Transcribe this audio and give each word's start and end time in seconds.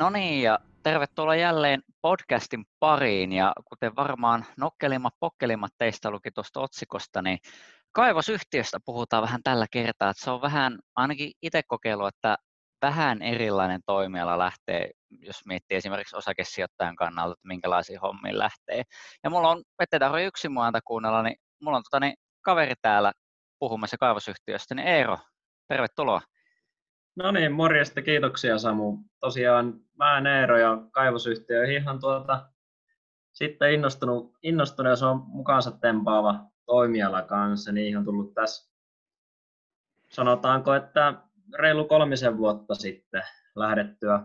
No 0.00 0.10
niin, 0.10 0.42
ja 0.42 0.58
tervetuloa 0.82 1.36
jälleen 1.36 1.82
podcastin 2.02 2.64
pariin. 2.78 3.32
Ja 3.32 3.52
kuten 3.64 3.96
varmaan 3.96 4.46
nokkelimmat 4.56 5.14
pokkelimmat 5.20 5.72
teistä 5.78 6.10
luki 6.10 6.30
tuosta 6.30 6.60
otsikosta, 6.60 7.22
niin 7.22 7.38
kaivosyhtiöstä 7.92 8.78
puhutaan 8.84 9.22
vähän 9.22 9.42
tällä 9.42 9.66
kertaa. 9.70 10.10
Että 10.10 10.24
se 10.24 10.30
on 10.30 10.42
vähän, 10.42 10.78
ainakin 10.96 11.32
itse 11.42 11.62
kokeilu, 11.62 12.06
että 12.06 12.36
vähän 12.82 13.22
erilainen 13.22 13.80
toimiala 13.86 14.38
lähtee, 14.38 14.90
jos 15.10 15.36
miettii 15.46 15.76
esimerkiksi 15.76 16.16
osakesijoittajan 16.16 16.96
kannalta, 16.96 17.32
että 17.32 17.48
minkälaisiin 17.48 18.00
hommiin 18.00 18.38
lähtee. 18.38 18.82
Ja 19.24 19.30
mulla 19.30 19.50
on, 19.50 19.62
ettei 19.82 20.00
tarvitse 20.00 20.26
yksin 20.26 20.52
muuta 20.52 20.80
kuunnella, 20.84 21.22
niin 21.22 21.36
mulla 21.62 21.76
on 21.76 21.82
tota, 21.82 22.00
niin, 22.00 22.14
kaveri 22.42 22.74
täällä 22.82 23.12
puhumassa 23.58 23.96
kaivosyhtiöstä, 23.98 24.74
niin 24.74 24.88
Eero, 24.88 25.18
tervetuloa. 25.68 26.20
No 27.22 27.30
niin, 27.30 27.52
morjesta, 27.52 28.02
kiitoksia 28.02 28.58
Samu. 28.58 28.98
Tosiaan 29.20 29.80
mä 29.98 30.38
Eero 30.40 30.58
ja 30.58 30.78
kaivosyhtiö 30.90 31.64
ihan 31.64 32.00
tuota, 32.00 32.48
sitten 33.32 33.72
innostunut, 33.72 34.32
innostunut 34.42 34.90
ja 34.90 34.96
se 34.96 35.04
on 35.04 35.22
mukaansa 35.26 35.70
tempaava 35.70 36.40
toimiala 36.66 37.22
kanssa, 37.22 37.72
niin 37.72 37.98
on 37.98 38.04
tullut 38.04 38.34
tässä, 38.34 38.72
sanotaanko, 40.10 40.74
että 40.74 41.14
reilu 41.58 41.84
kolmisen 41.84 42.38
vuotta 42.38 42.74
sitten 42.74 43.22
lähdettyä 43.54 44.20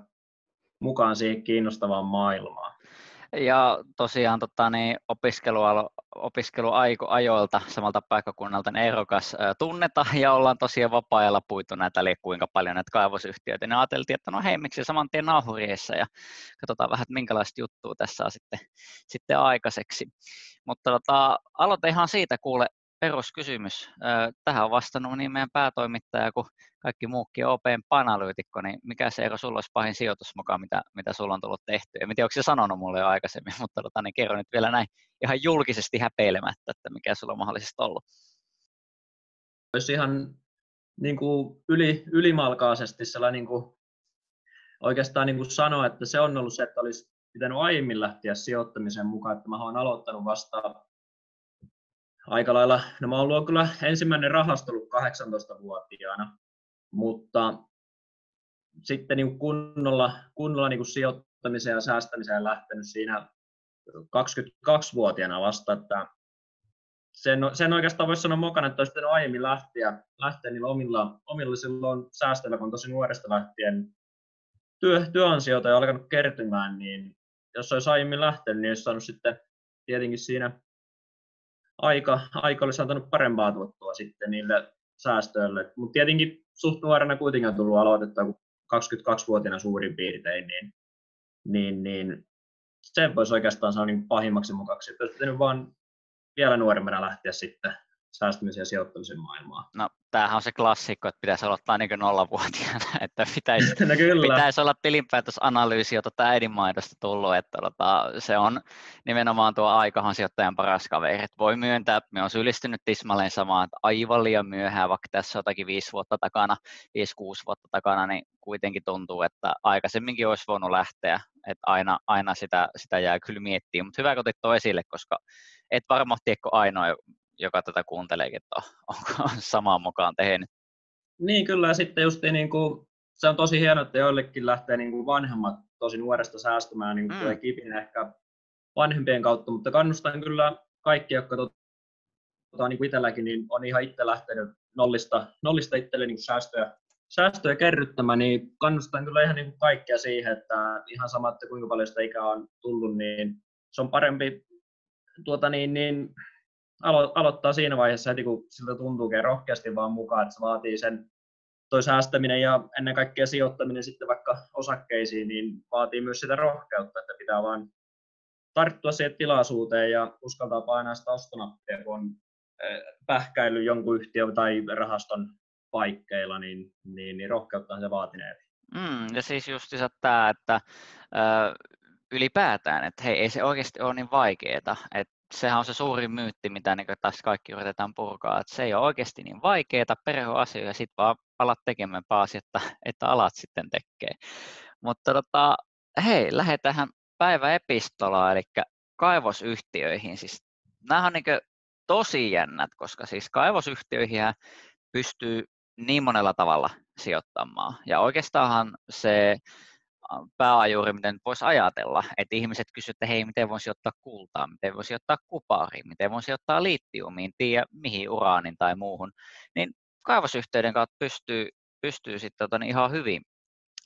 mukaan 0.79 1.15
siihen 1.15 1.43
kiinnostavaan 1.43 2.05
maailmaan. 2.05 2.73
Ja 3.33 3.83
tosiaan 3.97 4.39
tota, 4.39 4.69
niin, 4.69 4.97
opiskeluajoilta 6.15 7.61
samalta 7.67 8.01
paikkakunnalta 8.01 8.71
niin 8.71 8.85
erokas 8.85 9.35
tunneta 9.59 10.05
ja 10.21 10.33
ollaan 10.33 10.57
tosiaan 10.57 10.91
vapaa-ajalla 10.91 11.41
puitu 11.47 11.75
näitä 11.75 11.99
eli 11.99 12.15
kuinka 12.21 12.47
paljon 12.53 12.75
näitä 12.75 12.91
kaivosyhtiöitä, 12.91 13.67
niin 13.67 13.77
ajateltiin, 13.77 14.15
että 14.15 14.31
no 14.31 14.41
hei, 14.41 14.57
miksi 14.57 14.83
saman 14.83 15.09
tien 15.11 15.25
nauhuriessa 15.25 15.95
ja 15.95 16.05
katsotaan 16.61 16.89
vähän, 16.89 17.03
että 17.03 17.13
minkälaista 17.13 17.61
juttua 17.61 17.93
tässä 17.97 18.25
on 18.25 18.31
sitten, 18.31 18.59
sitten 19.07 19.39
aikaiseksi. 19.39 20.05
Mutta 20.67 20.91
tota, 20.91 21.39
aloite 21.59 21.89
ihan 21.89 22.07
siitä 22.07 22.37
kuule 22.37 22.67
peruskysymys. 23.05 23.89
Tähän 24.45 24.65
on 24.65 24.71
vastannut 24.71 25.17
niin 25.17 25.31
meidän 25.31 25.49
päätoimittaja 25.53 26.31
kuin 26.31 26.45
kaikki 26.79 27.07
muukin 27.07 27.47
OPn 27.47 27.81
panalyytikko, 27.89 28.61
niin 28.61 28.79
mikä 28.83 29.09
se 29.09 29.25
ero 29.25 29.37
sulla 29.37 29.57
olisi 29.57 29.69
pahin 29.73 29.95
sijoitus 29.95 30.31
mukaan, 30.35 30.61
mitä, 30.61 30.81
mitä 30.95 31.13
sulla 31.13 31.33
on 31.33 31.41
tullut 31.41 31.61
tehty? 31.65 31.89
En 32.01 32.09
tiedä, 32.15 32.25
onko 32.25 32.33
se 32.33 32.43
sanonut 32.43 32.79
mulle 32.79 32.99
jo 32.99 33.07
aikaisemmin, 33.07 33.53
mutta 33.61 33.81
tota, 33.81 34.01
niin 34.01 34.13
kerro 34.13 34.37
nyt 34.37 34.47
vielä 34.53 34.71
näin 34.71 34.87
ihan 35.23 35.43
julkisesti 35.43 35.97
häpeilemättä, 35.97 36.71
että 36.71 36.89
mikä 36.89 37.15
sulla 37.15 37.33
on 37.33 37.39
mahdollisesti 37.39 37.75
ollut. 37.77 38.03
Olisi 39.73 39.93
ihan 39.93 40.35
niin 41.01 41.17
kuin 41.17 41.63
yli, 41.69 42.03
ylimalkaisesti 42.11 43.05
sellainen 43.05 43.39
niin 43.39 43.47
kuin, 43.47 43.75
oikeastaan 44.81 45.27
niin 45.27 45.37
kuin 45.37 45.51
sanoa, 45.51 45.85
että 45.85 46.05
se 46.05 46.19
on 46.19 46.37
ollut 46.37 46.53
se, 46.53 46.63
että 46.63 46.81
olisi 46.81 47.11
pitänyt 47.33 47.57
aiemmin 47.57 47.99
lähteä 47.99 48.35
sijoittamisen 48.35 49.05
mukaan, 49.05 49.37
että 49.37 49.49
mä 49.49 49.63
olen 49.63 49.77
aloittanut 49.77 50.25
vasta 50.25 50.85
aika 52.27 52.53
lailla, 52.53 52.81
no 53.01 53.07
mä 53.07 53.19
ollut 53.19 53.45
kyllä 53.45 53.69
ensimmäinen 53.83 54.31
rahasto 54.31 54.71
ollut 54.71 54.89
18-vuotiaana, 54.93 56.37
mutta 56.91 57.53
sitten 58.83 59.17
niin 59.17 59.39
kunnolla, 59.39 60.13
kunnolla 60.35 60.69
niin 60.69 60.85
sijoittamiseen 60.85 61.75
ja 61.75 61.81
säästämiseen 61.81 62.43
lähtenyt 62.43 62.85
siinä 62.87 63.27
22-vuotiaana 63.89 65.41
vasta, 65.41 65.73
että 65.73 66.07
sen, 67.15 67.39
sen 67.53 67.73
oikeastaan 67.73 68.07
voisi 68.07 68.21
sanoa 68.21 68.37
mukana, 68.37 68.67
että 68.67 68.79
olisi 68.79 68.91
pitänyt 68.91 69.09
aiemmin 69.09 69.43
lähteä, 69.43 70.03
lähteä 70.19 70.51
niillä 70.51 70.67
omilla, 70.67 71.19
omilla 71.25 71.55
silloin 71.55 72.07
säästöillä, 72.11 72.57
kun 72.57 72.71
tosi 72.71 72.91
nuoresta 72.91 73.29
lähtien 73.29 73.87
työ, 74.79 75.05
työansioita 75.13 75.69
ja 75.69 75.77
alkanut 75.77 76.09
kertymään, 76.09 76.79
niin 76.79 77.15
jos 77.55 77.71
olisi 77.71 77.89
aiemmin 77.89 78.21
lähtenyt, 78.21 78.61
niin 78.61 78.69
olisi 78.69 78.83
saanut 78.83 79.03
sitten 79.03 79.39
tietenkin 79.85 80.19
siinä 80.19 80.59
aika, 81.77 82.19
aika 82.33 82.65
olisi 82.65 82.81
antanut 82.81 83.09
parempaa 83.09 83.51
tuottoa 83.51 83.93
sitten 83.93 84.31
niille 84.31 84.73
säästöille. 84.97 85.73
Mutta 85.75 85.93
tietenkin 85.93 86.45
suht 86.53 86.81
nuorena 86.81 87.15
kuitenkin 87.15 87.47
on 87.47 87.55
tullut 87.55 87.77
aloitettua, 87.77 88.23
kun 88.23 88.39
22-vuotiaana 88.75 89.59
suurin 89.59 89.95
piirtein, 89.95 90.47
niin, 90.47 90.73
niin, 91.47 91.83
niin 91.83 92.27
se 92.81 93.15
voisi 93.15 93.33
oikeastaan 93.33 93.73
sanoa 93.73 93.85
niin 93.85 94.07
pahimmaksi 94.07 94.53
mukaksi. 94.53 94.91
Että 94.91 95.03
olisi 95.03 95.39
vaan 95.39 95.75
vielä 96.37 96.57
nuoremmana 96.57 97.01
lähteä 97.01 97.31
sitten 97.31 97.77
säästämisen 98.17 98.61
ja 98.61 98.65
sijoittamisen 98.65 99.19
maailmaa. 99.19 99.69
No, 99.75 99.89
tämähän 100.11 100.35
on 100.35 100.41
se 100.41 100.51
klassikko, 100.51 101.07
että 101.07 101.21
pitäisi 101.21 101.45
aloittaa 101.45 101.77
niin 101.77 101.89
nollavuotiaana, 101.99 102.85
että 103.01 103.25
pitäisi, 103.35 103.75
no 103.85 104.21
pitäisi 104.21 104.61
olla 104.61 104.73
tilinpäätösanalyysi, 104.81 105.95
jota 105.95 106.09
tämä 106.15 106.29
äidinmaidosta 106.29 106.95
tullut, 106.99 107.35
että 107.35 107.57
tota, 107.61 108.11
se 108.19 108.37
on 108.37 108.61
nimenomaan 109.05 109.53
tuo 109.53 109.67
aikahan 109.67 110.15
sijoittajan 110.15 110.55
paras 110.55 110.87
kaveri. 110.87 111.15
Että 111.15 111.35
voi 111.39 111.57
myöntää, 111.57 112.01
me 112.11 112.23
on 112.23 112.29
syyllistynyt 112.29 112.81
tismalleen 112.85 113.31
samaan, 113.31 113.63
että 113.63 113.77
aivan 113.83 114.23
liian 114.23 114.47
myöhään, 114.47 114.89
vaikka 114.89 115.07
tässä 115.11 115.37
on 115.37 115.39
jotakin 115.39 115.67
viisi 115.67 115.91
vuotta 115.91 116.17
takana, 116.17 116.57
viisi, 116.93 117.15
kuusi 117.15 117.43
vuotta 117.45 117.67
takana, 117.71 118.07
niin 118.07 118.25
kuitenkin 118.41 118.83
tuntuu, 118.85 119.21
että 119.21 119.53
aikaisemminkin 119.63 120.27
olisi 120.27 120.43
voinut 120.47 120.71
lähteä, 120.71 121.19
että 121.47 121.61
aina, 121.65 121.99
aina 122.07 122.35
sitä, 122.35 122.69
sitä 122.75 122.99
jää 122.99 123.19
kyllä 123.19 123.39
miettiä, 123.39 123.83
mutta 123.83 124.01
hyvä, 124.01 124.15
kun 124.15 124.19
otit 124.19 124.55
esille, 124.55 124.81
koska 124.87 125.17
et 125.71 125.83
varmasti 125.89 126.31
eikö 126.31 126.49
ainoa, 126.51 126.95
joka 127.39 127.61
tätä 127.61 127.83
kuunteleekin, 127.83 128.37
että 128.37 128.69
onko 128.91 129.29
samaan 129.39 129.81
mukaan 129.81 130.13
tehnyt. 130.17 130.49
Niin 131.19 131.45
kyllä, 131.45 131.67
ja 131.67 131.73
sitten 131.73 132.03
just 132.03 132.21
niin 132.21 132.49
kuin, 132.49 132.87
se 133.13 133.29
on 133.29 133.35
tosi 133.35 133.59
hienoa, 133.59 133.81
että 133.81 133.97
joillekin 133.97 134.45
lähtee 134.45 134.77
niin 134.77 134.91
kuin 134.91 135.05
vanhemmat 135.05 135.55
tosi 135.79 135.97
nuoresta 135.97 136.39
säästämään, 136.39 136.95
niin 136.95 137.07
kuin 137.07 137.17
mm. 137.17 137.21
tulee 137.21 137.35
kipinä 137.35 137.81
ehkä 137.81 138.13
vanhempien 138.75 139.21
kautta, 139.21 139.51
mutta 139.51 139.71
kannustan 139.71 140.21
kyllä 140.21 140.57
kaikki, 140.81 141.13
jotka 141.13 141.37
tota, 141.37 142.67
niin 142.69 142.77
kuin 142.77 142.85
itselläkin, 142.85 143.25
niin 143.25 143.45
on 143.49 143.65
ihan 143.65 143.83
itse 143.83 144.05
lähtenyt 144.05 144.49
nollista, 144.75 145.27
nollista 145.43 145.75
itselle 145.75 146.05
niin 146.05 146.25
säästöjä, 146.25 146.73
säästöjä 147.09 147.55
kerryttämään, 147.55 148.19
niin 148.19 148.51
kannustan 148.59 149.05
kyllä 149.05 149.23
ihan 149.23 149.35
niin 149.35 149.49
kuin 149.49 149.59
kaikkea 149.59 149.97
siihen, 149.97 150.33
että 150.33 150.83
ihan 150.87 151.09
sama, 151.09 151.29
että 151.29 151.47
kuinka 151.47 151.67
paljon 151.67 151.87
sitä 151.87 152.01
ikää 152.01 152.23
on 152.23 152.47
tullut, 152.61 152.97
niin 152.97 153.35
se 153.71 153.81
on 153.81 153.91
parempi 153.91 154.45
tuota, 155.25 155.49
niin, 155.49 155.73
niin, 155.73 156.09
alo- 156.85 157.11
aloittaa 157.15 157.53
siinä 157.53 157.77
vaiheessa 157.77 158.09
heti, 158.09 158.23
kun 158.23 158.45
siltä 158.49 158.75
tuntuukin 158.75 159.23
rohkeasti 159.23 159.75
vaan 159.75 159.91
mukaan, 159.91 160.23
että 160.23 160.35
se 160.35 160.41
vaatii 160.41 160.77
sen 160.77 161.09
toi 161.69 161.83
säästäminen 161.83 162.41
ja 162.41 162.69
ennen 162.77 162.95
kaikkea 162.95 163.25
sijoittaminen 163.25 163.83
sitten 163.83 164.07
vaikka 164.07 164.37
osakkeisiin, 164.53 165.27
niin 165.27 165.65
vaatii 165.71 166.01
myös 166.01 166.19
sitä 166.19 166.35
rohkeutta, 166.35 166.99
että 166.99 167.13
pitää 167.17 167.43
vaan 167.43 167.67
tarttua 168.53 168.91
siihen 168.91 169.15
tilaisuuteen 169.17 169.91
ja 169.91 170.17
uskaltaa 170.21 170.61
painaa 170.61 170.95
sitä 170.95 171.11
ostonappia, 171.11 171.83
kun 171.83 171.95
on 171.99 172.09
eh, 172.63 172.81
pähkäily 173.05 173.63
jonkun 173.63 174.01
yhtiön 174.01 174.33
tai 174.33 174.63
rahaston 174.75 175.29
paikkeilla, 175.71 176.39
niin, 176.39 176.73
niin, 176.83 177.17
niin 177.17 177.29
rohkeutta 177.29 177.79
se 177.79 177.89
vaatineet. 177.89 178.37
Mm, 178.73 179.15
ja 179.15 179.21
siis 179.21 179.47
just 179.47 179.73
tämä, 180.01 180.29
että 180.29 180.61
ö, 181.15 181.19
ylipäätään, 182.11 182.83
että 182.83 183.03
hei, 183.03 183.19
ei 183.19 183.29
se 183.29 183.43
oikeasti 183.43 183.81
ole 183.81 183.93
niin 183.93 184.11
vaikeaa, 184.11 184.75
että 184.95 185.14
sehän 185.33 185.59
on 185.59 185.65
se 185.65 185.73
suurin 185.73 186.11
myytti, 186.11 186.49
mitä 186.49 186.75
niin 186.75 186.87
tässä 187.01 187.21
kaikki 187.23 187.51
yritetään 187.51 187.93
purkaa, 187.93 188.39
että 188.39 188.55
se 188.55 188.63
ei 188.63 188.73
ole 188.73 188.85
oikeasti 188.85 189.23
niin 189.23 189.41
vaikeaa, 189.41 189.95
perheasioita, 190.05 190.69
ja 190.69 190.73
sitten 190.73 190.93
vaan 190.97 191.15
alat 191.39 191.59
tekemään 191.65 192.03
paasi, 192.07 192.37
että, 192.37 192.61
että 192.85 193.07
alat 193.07 193.35
sitten 193.35 193.69
tekee. 193.69 194.15
Mutta 194.81 195.13
tota, 195.13 195.55
hei, 196.05 196.37
lähdetään 196.37 196.87
päiväepistolaan, 197.17 198.31
eli 198.31 198.41
kaivosyhtiöihin. 198.95 200.17
Siis, 200.17 200.43
nämä 200.89 201.05
on 201.07 201.13
niin 201.13 201.23
tosi 201.87 202.31
jännät, 202.31 202.69
koska 202.75 203.05
siis 203.05 203.29
kaivosyhtiöihin 203.29 204.21
pystyy 204.91 205.43
niin 205.77 206.03
monella 206.03 206.33
tavalla 206.33 206.69
sijoittamaan. 206.97 207.77
Ja 207.85 207.99
oikeastaan 207.99 208.77
se 208.89 209.37
pääajuri, 210.37 210.93
miten 210.93 211.17
voisi 211.25 211.45
ajatella, 211.45 212.03
että 212.17 212.35
ihmiset 212.35 212.67
kysyvät, 212.73 212.95
että 212.95 213.05
hei, 213.05 213.25
miten 213.25 213.49
voisi 213.49 213.69
ottaa 213.69 213.91
kultaa, 214.01 214.47
miten 214.47 214.75
voisi 214.75 214.95
ottaa 214.95 215.17
kupariin, 215.27 215.87
miten 215.87 216.11
voisi 216.11 216.33
ottaa 216.33 216.63
litiumiin, 216.63 217.31
tiedä 217.37 217.65
mihin 217.71 218.09
uraanin 218.09 218.55
tai 218.57 218.75
muuhun, 218.75 219.11
niin 219.55 219.71
kaivosyhteyden 220.01 220.73
kautta 220.73 220.95
pystyy, 220.99 221.49
pystyy 221.81 222.19
sitten 222.19 222.45
tota, 222.45 222.59
niin 222.59 222.69
ihan 222.69 222.91
hyvin. 222.91 223.21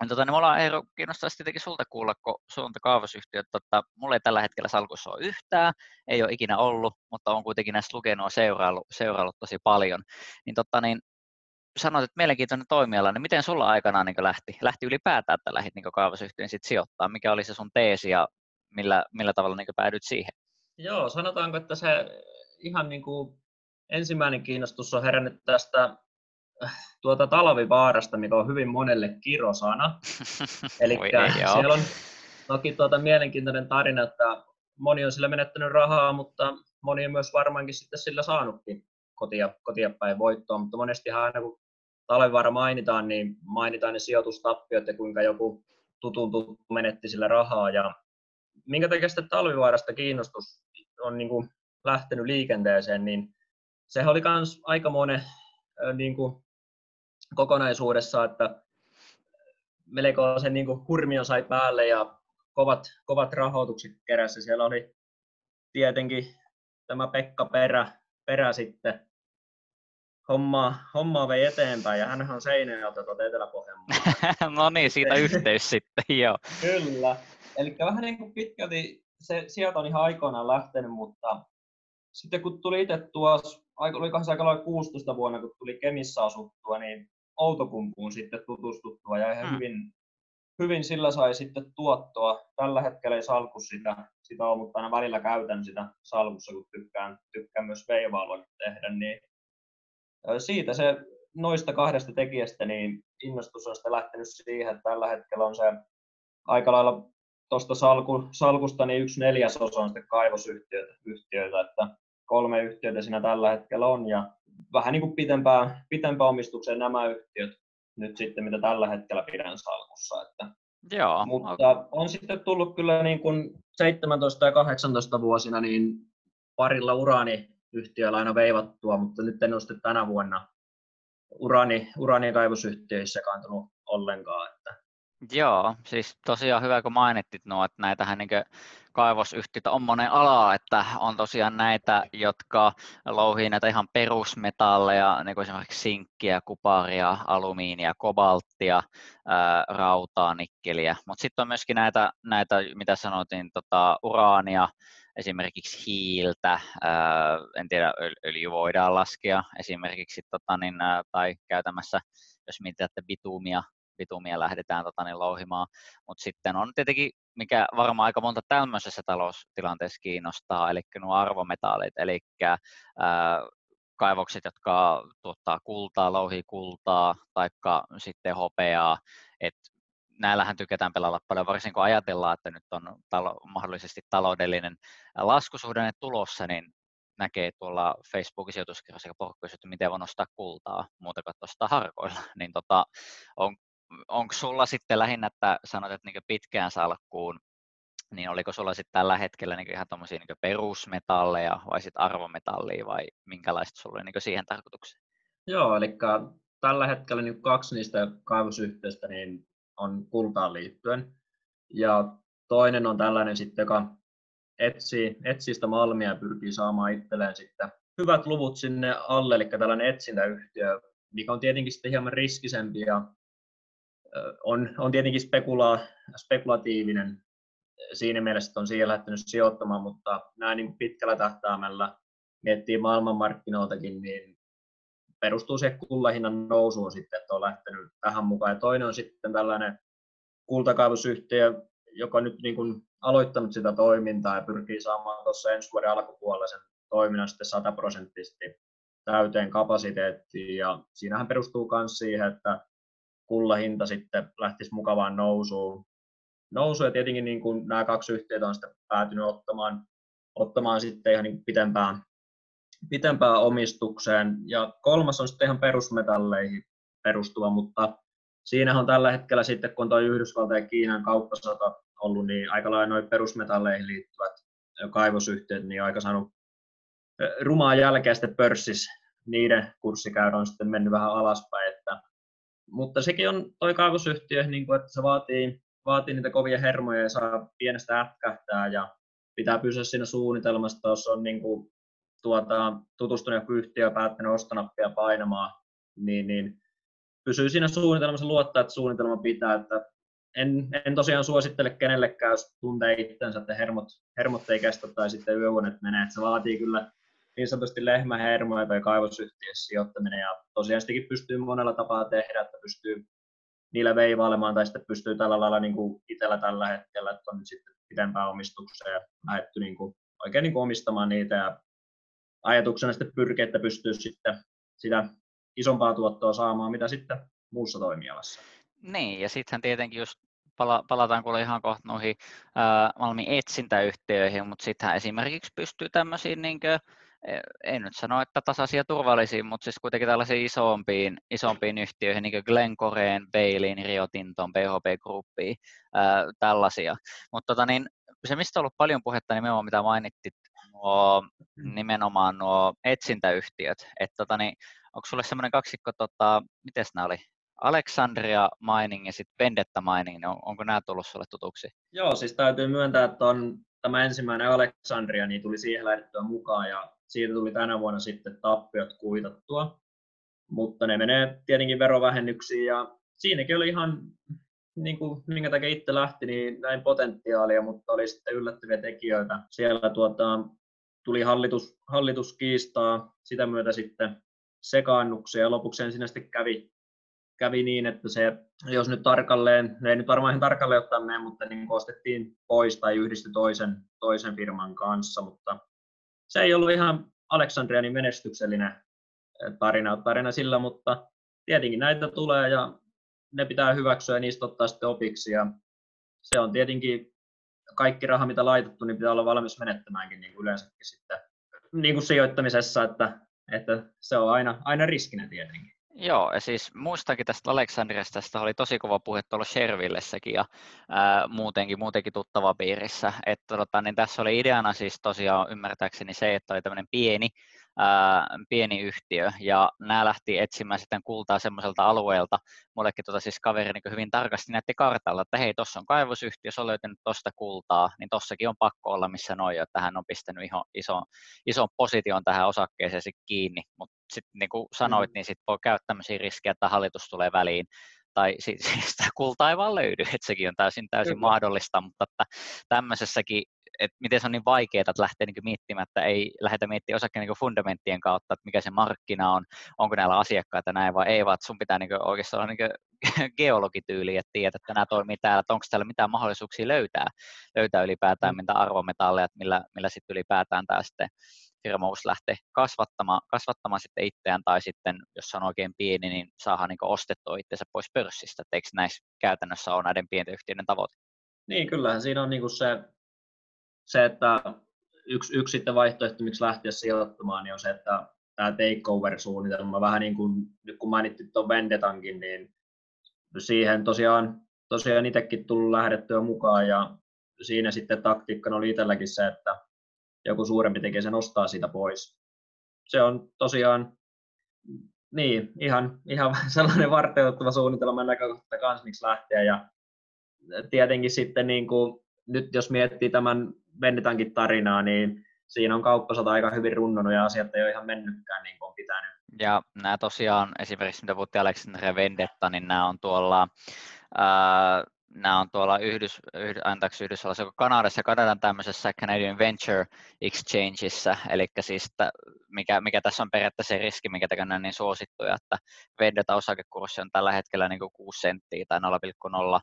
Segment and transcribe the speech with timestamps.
[0.08, 4.20] Tota, niin me ollaan Eero, kiinnostaisi tietenkin sulta kuulla, kun suunta kaivosyhtiöt, tota, mulla ei
[4.20, 5.74] tällä hetkellä salkussa ole yhtään,
[6.08, 10.04] ei ole ikinä ollut, mutta on kuitenkin näistä lukenut ja seuraillut, seuraillut tosi paljon.
[10.46, 11.00] Niin, tota, niin
[11.78, 15.84] sanoit, että mielenkiintoinen toimiala, niin miten sulla aikanaan niin lähti, lähti ylipäätään, että lähdit niin
[15.94, 17.10] kaivosyhtiön sit sijoittaa?
[17.10, 18.28] Mikä oli se sun teesi ja
[18.76, 20.32] millä, millä tavalla niin päädyit siihen?
[20.78, 21.88] Joo, sanotaanko, että se
[22.60, 23.40] ihan niin kuin
[23.90, 25.98] ensimmäinen kiinnostus on herännyt tästä
[27.02, 30.00] tuota talvivaarasta, mikä on hyvin monelle kirosana.
[30.82, 31.00] Eli
[31.54, 31.80] siellä on
[32.48, 34.44] toki tuota mielenkiintoinen tarina, että
[34.80, 38.84] moni on sillä menettänyt rahaa, mutta moni on myös varmaankin sitten sillä saanutkin
[39.20, 41.60] kotia, kotia päin voittoa, mutta monestihan aina kun
[42.08, 45.64] talvivaara mainitaan, niin mainitaan ne sijoitustappiot ja kuinka joku
[46.00, 47.70] tutun tuttu menetti sillä rahaa.
[47.70, 47.96] Ja
[48.66, 50.64] minkä takia sitten talvivaarasta kiinnostus
[51.04, 51.50] on niin kuin
[51.84, 53.36] lähtenyt liikenteeseen, niin
[53.88, 55.24] se oli myös aikamoinen
[55.94, 56.44] niin kuin
[57.36, 58.62] kokonaisuudessa, että
[59.86, 62.20] melko sen niin kuin hurmion sai päälle ja
[62.54, 64.42] kovat, kovat rahoitukset kerässä.
[64.42, 64.96] Siellä oli
[65.72, 66.36] tietenkin
[66.88, 67.92] tämä Pekka Perä,
[68.26, 69.09] Perä sitten
[70.30, 74.50] hommaa, hommaa vei eteenpäin ja hän on Seinäjoelta tuolta Etelä-Pohjanmaalta.
[74.62, 76.38] no niin, siitä yhteys sitten, joo.
[76.62, 77.16] Kyllä.
[77.58, 81.46] Eli vähän niin kuin pitkälti se sieltä on ihan aikoinaan lähtenyt, mutta
[82.14, 87.10] sitten kun tuli itse tuossa, olikohan se aika 16 vuonna, kun tuli Kemissä asuttua, niin
[87.38, 89.56] Outokumpuun sitten tutustuttua ja ihan hmm.
[89.56, 89.94] hyvin,
[90.60, 92.42] hyvin sillä sai sitten tuottoa.
[92.56, 97.18] Tällä hetkellä ei salku sitä, sitä on, mutta aina välillä käytän sitä salkussa, kun tykkään,
[97.34, 99.20] tykkään myös veivailuja tehdä, niin
[100.38, 100.98] siitä se
[101.36, 105.64] noista kahdesta tekijästä niin innostus on sitten lähtenyt siihen, että tällä hetkellä on se
[106.48, 107.10] aika lailla
[107.50, 111.96] tuosta salku, salkusta niin yksi neljäsosa on sitten kaivosyhtiöitä, yhtiöitä, että
[112.26, 114.32] kolme yhtiötä siinä tällä hetkellä on ja
[114.74, 117.52] vähän niin kuin pitempään, pitempään omistukseen nämä yhtiöt
[117.98, 120.22] nyt sitten, mitä tällä hetkellä pidän salkussa.
[120.22, 120.56] Että,
[120.92, 121.86] Joo, mutta okay.
[121.92, 125.94] on sitten tullut kyllä niin kuin 17 ja 18 vuosina niin
[126.56, 126.94] parilla
[127.74, 130.48] uraaniyhtiöllä aina veivattua, mutta nyt en ole sitten tänä vuonna
[131.32, 134.50] urani, uranikaivosyhtiöissä kantunut ollenkaan.
[134.54, 134.76] Että.
[135.32, 138.30] Joo, siis tosiaan hyvä kun mainittit nuo, että näitähän niin
[138.94, 142.74] kaivosyhtiöitä on monen ala, että on tosiaan näitä, jotka
[143.06, 148.82] louhii näitä ihan perusmetalleja, niin kuin esimerkiksi sinkkiä, kuparia, alumiinia, kobalttia,
[149.70, 154.70] rautaa, nikkeliä, mutta sitten on myöskin näitä, näitä mitä sanotin, tota, uraania,
[155.20, 156.60] esimerkiksi hiiltä,
[157.58, 157.94] en tiedä,
[158.26, 160.76] öljy voidaan laskea esimerkiksi, tota, niin,
[161.12, 162.00] tai käytämässä,
[162.48, 163.64] jos mietitte bitumia,
[163.98, 165.68] bitumia lähdetään tota, niin, louhimaan.
[166.08, 172.20] Mutta sitten on tietenkin, mikä varmaan aika monta tämmöisessä taloustilanteessa kiinnostaa, eli nuo arvometallit, eli
[173.96, 178.98] kaivokset, jotka tuottaa kultaa, louhii kultaa, taikka sitten hopeaa,
[179.42, 179.79] että
[180.20, 184.76] näillähän tykätään pelata paljon, varsinkin kun ajatellaan, että nyt on talo, mahdollisesti taloudellinen
[185.18, 186.74] laskusuhdanne tulossa, niin
[187.20, 192.54] näkee tuolla Facebookin sijoituskirjassa porukka että miten voi nostaa kultaa muuta kuin tuosta harkoilla, niin
[192.54, 192.86] tota,
[193.38, 193.56] on,
[194.08, 197.40] onko sulla sitten lähinnä, että sanot, että niin pitkään salkkuun,
[198.14, 203.08] niin oliko sulla sitten tällä hetkellä niin ihan tuommoisia niin perusmetalleja vai sitten arvometallia vai
[203.26, 205.02] minkälaista sulla oli niin siihen tarkoitukseen?
[205.48, 205.98] Joo, eli
[206.62, 209.48] tällä hetkellä niin kaksi niistä kaivosyhtiöistä niin
[209.80, 211.14] on kultaan liittyen.
[211.74, 212.18] Ja
[212.48, 213.96] toinen on tällainen sitten, joka
[214.60, 217.72] etsii, etsii sitä malmia ja pyrkii saamaan itselleen sitten
[218.02, 220.82] hyvät luvut sinne alle, eli tällainen etsintäyhtiö,
[221.14, 223.02] mikä on tietenkin sitten hieman riskisempi ja
[224.44, 225.80] on, on tietenkin spekula,
[226.18, 227.24] spekulatiivinen
[227.94, 231.98] siinä mielessä, että on siihen lähtenyt sijoittamaan, mutta näin niin pitkällä tähtäimellä
[232.44, 234.39] miettii maailmanmarkkinoiltakin, niin
[235.22, 238.52] perustuu se kullahinnan nousuun sitten, että on lähtenyt tähän mukaan.
[238.52, 239.80] Ja toinen on sitten tällainen
[240.46, 246.48] kultakaivosyhtiö, joka nyt niin kuin aloittanut sitä toimintaa ja pyrkii saamaan tuossa ensi vuoden alkupuolella
[246.48, 248.46] sen toiminnan sitten sataprosenttisesti
[249.06, 250.58] täyteen kapasiteettiin.
[250.58, 252.66] Ja siinähän perustuu myös siihen, että
[253.28, 255.86] kullahinta sitten lähtisi mukavaan nousuun.
[256.52, 259.84] Nousu ja tietenkin niin kuin nämä kaksi yhtiötä on sitten päätynyt ottamaan,
[260.36, 262.02] ottamaan sitten ihan niin pitempään,
[262.90, 264.38] pitempään omistukseen.
[264.46, 266.64] Ja kolmas on sitten ihan perusmetalleihin
[267.04, 267.98] perustuva, mutta
[268.46, 272.86] siinä on tällä hetkellä sitten, kun tuo Yhdysvaltain ja Kiinan kauppasota ollut, niin aika lailla
[272.86, 274.32] noin perusmetalleihin liittyvät
[274.92, 276.34] kaivosyhtiöt, niin aika saanut
[277.42, 278.92] rumaa jälkeä sitten pörssissä.
[279.26, 282.02] Niiden kurssikäyrä on sitten mennyt vähän alaspäin, että
[282.72, 287.10] mutta sekin on toi kaivosyhtiö, niin kuin, että se vaatii, vaatii niitä kovia hermoja ja
[287.10, 288.96] saa pienestä ätkähtää ja
[289.36, 291.72] pitää pysyä siinä suunnitelmassa, jos on niin kuin,
[292.22, 295.54] tuota, tutustunut joku yhtiö ja päättänyt ostonappia painamaan,
[295.98, 296.62] niin, niin
[297.26, 299.86] pysyy siinä suunnitelmassa luottaa, että suunnitelma pitää, että
[300.36, 305.40] en, en tosiaan suosittele kenellekään, jos tuntee itsensä, että hermot, hermot ei kestä tai sitten
[305.40, 306.92] yövuonet menee, että se vaatii kyllä
[307.38, 313.06] niin sanotusti lehmähermoja tai kaivosyhtiössä sijoittaminen ja tosiaan sitäkin pystyy monella tapaa tehdä, että pystyy
[313.74, 317.48] niillä veivailemaan tai sitten pystyy tällä lailla niin kuin itsellä tällä hetkellä, että on nyt
[317.48, 319.96] sitten pitempään omistukseen ja lähdetty niin kuin,
[320.26, 321.60] oikein niin kuin omistamaan niitä ja
[322.44, 324.38] ajatuksena sitten pyrkiä, että pystyy sitten
[324.78, 325.10] sitä
[325.58, 327.18] isompaa tuottoa saamaan, mitä sitten
[327.52, 328.42] muussa toimialassa.
[328.82, 330.20] Niin, ja sittenhän tietenkin just
[330.58, 332.16] pala, palataan kuule ihan kohta noihin
[332.56, 336.80] ää, Malmin etsintäyhtiöihin, mutta sittenhän esimerkiksi pystyy tämmöisiin niin kuin,
[337.28, 342.32] e, en nyt sano, että tasaisia turvallisiin, mutta siis kuitenkin tällaisiin isompiin, isompiin yhtiöihin, niin
[342.32, 345.56] kuin Glencoreen, Bailin, Rio Tinton, BHP Groupiin,
[345.94, 346.96] ää, tällaisia.
[347.32, 347.90] Mutta tota, niin,
[348.28, 350.36] se, mistä on ollut paljon puhetta nimenomaan, mitä mainittit,
[350.84, 351.24] nuo,
[351.56, 351.76] mm.
[351.76, 353.88] nimenomaan nuo etsintäyhtiöt.
[354.00, 354.54] Että tota, niin,
[354.96, 357.18] onko sulle semmoinen kaksikko, tota, miten nämä oli?
[357.62, 361.68] Alexandria Mining ja sitten Vendetta Mining, niin on, onko nämä tullut sulle tutuksi?
[361.92, 366.92] Joo, siis täytyy myöntää, että on tämä ensimmäinen Alexandria, niin tuli siihen lähdettyä mukaan ja
[367.08, 369.80] siitä tuli tänä vuonna sitten tappiot kuitattua.
[370.52, 374.02] Mutta ne menee tietenkin verovähennyksiin ja siinäkin oli ihan,
[374.76, 379.40] niin kuin, minkä takia itse lähti, niin näin potentiaalia, mutta oli sitten yllättäviä tekijöitä.
[379.52, 380.40] Siellä tuota,
[381.04, 384.24] tuli hallitus, hallitus kiistaa, sitä myötä sitten
[384.62, 385.42] sekaannuksia.
[385.42, 386.72] Ja lopuksi ensin sitten kävi
[387.40, 388.38] kävi niin, että se,
[388.68, 392.80] jos nyt tarkalleen, ne ei nyt varmaan ihan tarkalleen ottaa mene, mutta niin ostettiin pois
[392.80, 395.60] tai yhdistyi toisen, toisen firman kanssa, mutta
[396.28, 398.76] se ei ollut ihan Aleksandrianin menestyksellinen
[399.60, 401.08] tarina, tarina sillä, mutta
[401.46, 402.80] tietenkin näitä tulee ja
[403.34, 405.32] ne pitää hyväksyä ja niistä ottaa sitten opiksi.
[405.32, 405.48] Ja
[406.22, 407.14] se on tietenkin
[407.80, 411.20] kaikki raha, mitä laitettu, niin pitää olla valmis menettämäänkin niin kuin yleensäkin sitten
[411.74, 413.20] niin kuin sijoittamisessa, että,
[413.52, 415.72] että se on aina, aina riskinä tietenkin.
[415.94, 420.46] Joo, ja siis muistankin tästä Aleksandriasta, tästä oli tosi kova puhe tuolla Shervillessäkin ja
[420.90, 423.14] ää, muutenkin, muutenkin tuttava piirissä.
[423.26, 427.30] Että tota, niin tässä oli ideana siis tosiaan ymmärtääkseni se, että oli tämmöinen pieni
[427.80, 432.40] ää, pieni yhtiö, ja nämä lähti etsimään sitten kultaa semmoiselta alueelta.
[432.76, 436.62] Mullekin tota siis kaveri niin hyvin tarkasti näytti kartalla, että hei, tuossa on kaivosyhtiö, se
[436.62, 440.44] on löytänyt tuosta kultaa, niin tossakin on pakko olla, missä noin, että hän on pistänyt
[440.44, 441.02] iso, iso,
[441.46, 445.14] ison position tähän osakkeeseen kiinni, mutta sitten niin kuin sanoit, mm.
[445.14, 447.66] niin sitten voi käyttää tämmöisiä riskejä, että hallitus tulee väliin,
[448.14, 448.36] tai
[448.90, 451.28] sitä kultaa ei vaan löydy, että sekin on täysin, täysin Kyllä.
[451.28, 452.24] mahdollista, mutta että
[452.70, 453.44] tämmöisessäkin
[453.80, 457.28] että miten se on niin vaikeaa, että lähtee niin miettimään, että ei lähdetä miettimään osakkeen
[457.28, 459.46] niin fundamenttien kautta, että mikä se markkina on,
[459.78, 462.72] onko näillä asiakkaita näin vai ei, vaan sun pitää niin oikeastaan olla niin
[463.38, 467.08] geologityyli, että tiedät, että nämä toimii täällä, että onko täällä mitään mahdollisuuksia löytää,
[467.56, 468.38] löytää ylipäätään mm.
[468.38, 471.08] mitä arvometalleja, että millä, millä sitten ylipäätään tämä sitten
[471.68, 476.28] firma voisi lähteä kasvattamaan, kasvattamaan sitten itseään, tai sitten, jos se on oikein pieni, niin
[476.44, 480.96] saadaan niin ostettua itsensä pois pörssistä, että eikö näissä käytännössä ole näiden pienten yhtiöiden tavoite?
[481.48, 482.66] Niin, kyllähän siinä on niin se
[483.90, 484.42] se, että
[485.06, 490.16] yksi, yksi sitten vaihtoehto, miksi lähteä sijoittamaan, niin on se, että tämä takeover-suunnitelma, vähän niin
[490.16, 492.54] kuin nyt kun mainittiin tuon Vendetankin, niin
[493.38, 496.98] siihen tosiaan, tosiaan itsekin tullut lähdettyä mukaan ja
[497.42, 499.62] siinä sitten taktiikkana oli itselläkin se, että
[500.26, 502.20] joku suurempi tekee sen ostaa siitä pois.
[502.88, 503.98] Se on tosiaan
[505.12, 509.44] niin, ihan, ihan sellainen varteuttava suunnitelma näkökohta kanssa, miksi lähteä.
[509.44, 509.70] Ja
[510.70, 516.52] tietenkin sitten niin kuin, nyt jos miettii tämän Vennetankin tarinaa, niin siinä on kauppasota aika
[516.52, 519.12] hyvin runnonut ja asiat ei ole ihan mennytkään niin kuin on pitänyt.
[519.40, 523.48] Ja nämä tosiaan, esimerkiksi mitä puhuttiin Alexander Vendetta, niin nämä on tuolla
[524.18, 529.86] ää, nämä on tuolla Yhdys, Yhdys, antaksi Yhdysvalloissa, Kanadassa, Kanadan tämmöisessä Canadian Venture
[530.22, 532.12] Exchangeissa, eli siis että
[532.48, 535.58] mikä, mikä tässä on periaatteessa se riski, mikä tekee niin suosittuja, että
[536.00, 539.60] Vendetta osakekurssi on tällä hetkellä niin kuin 6 senttiä tai 0,0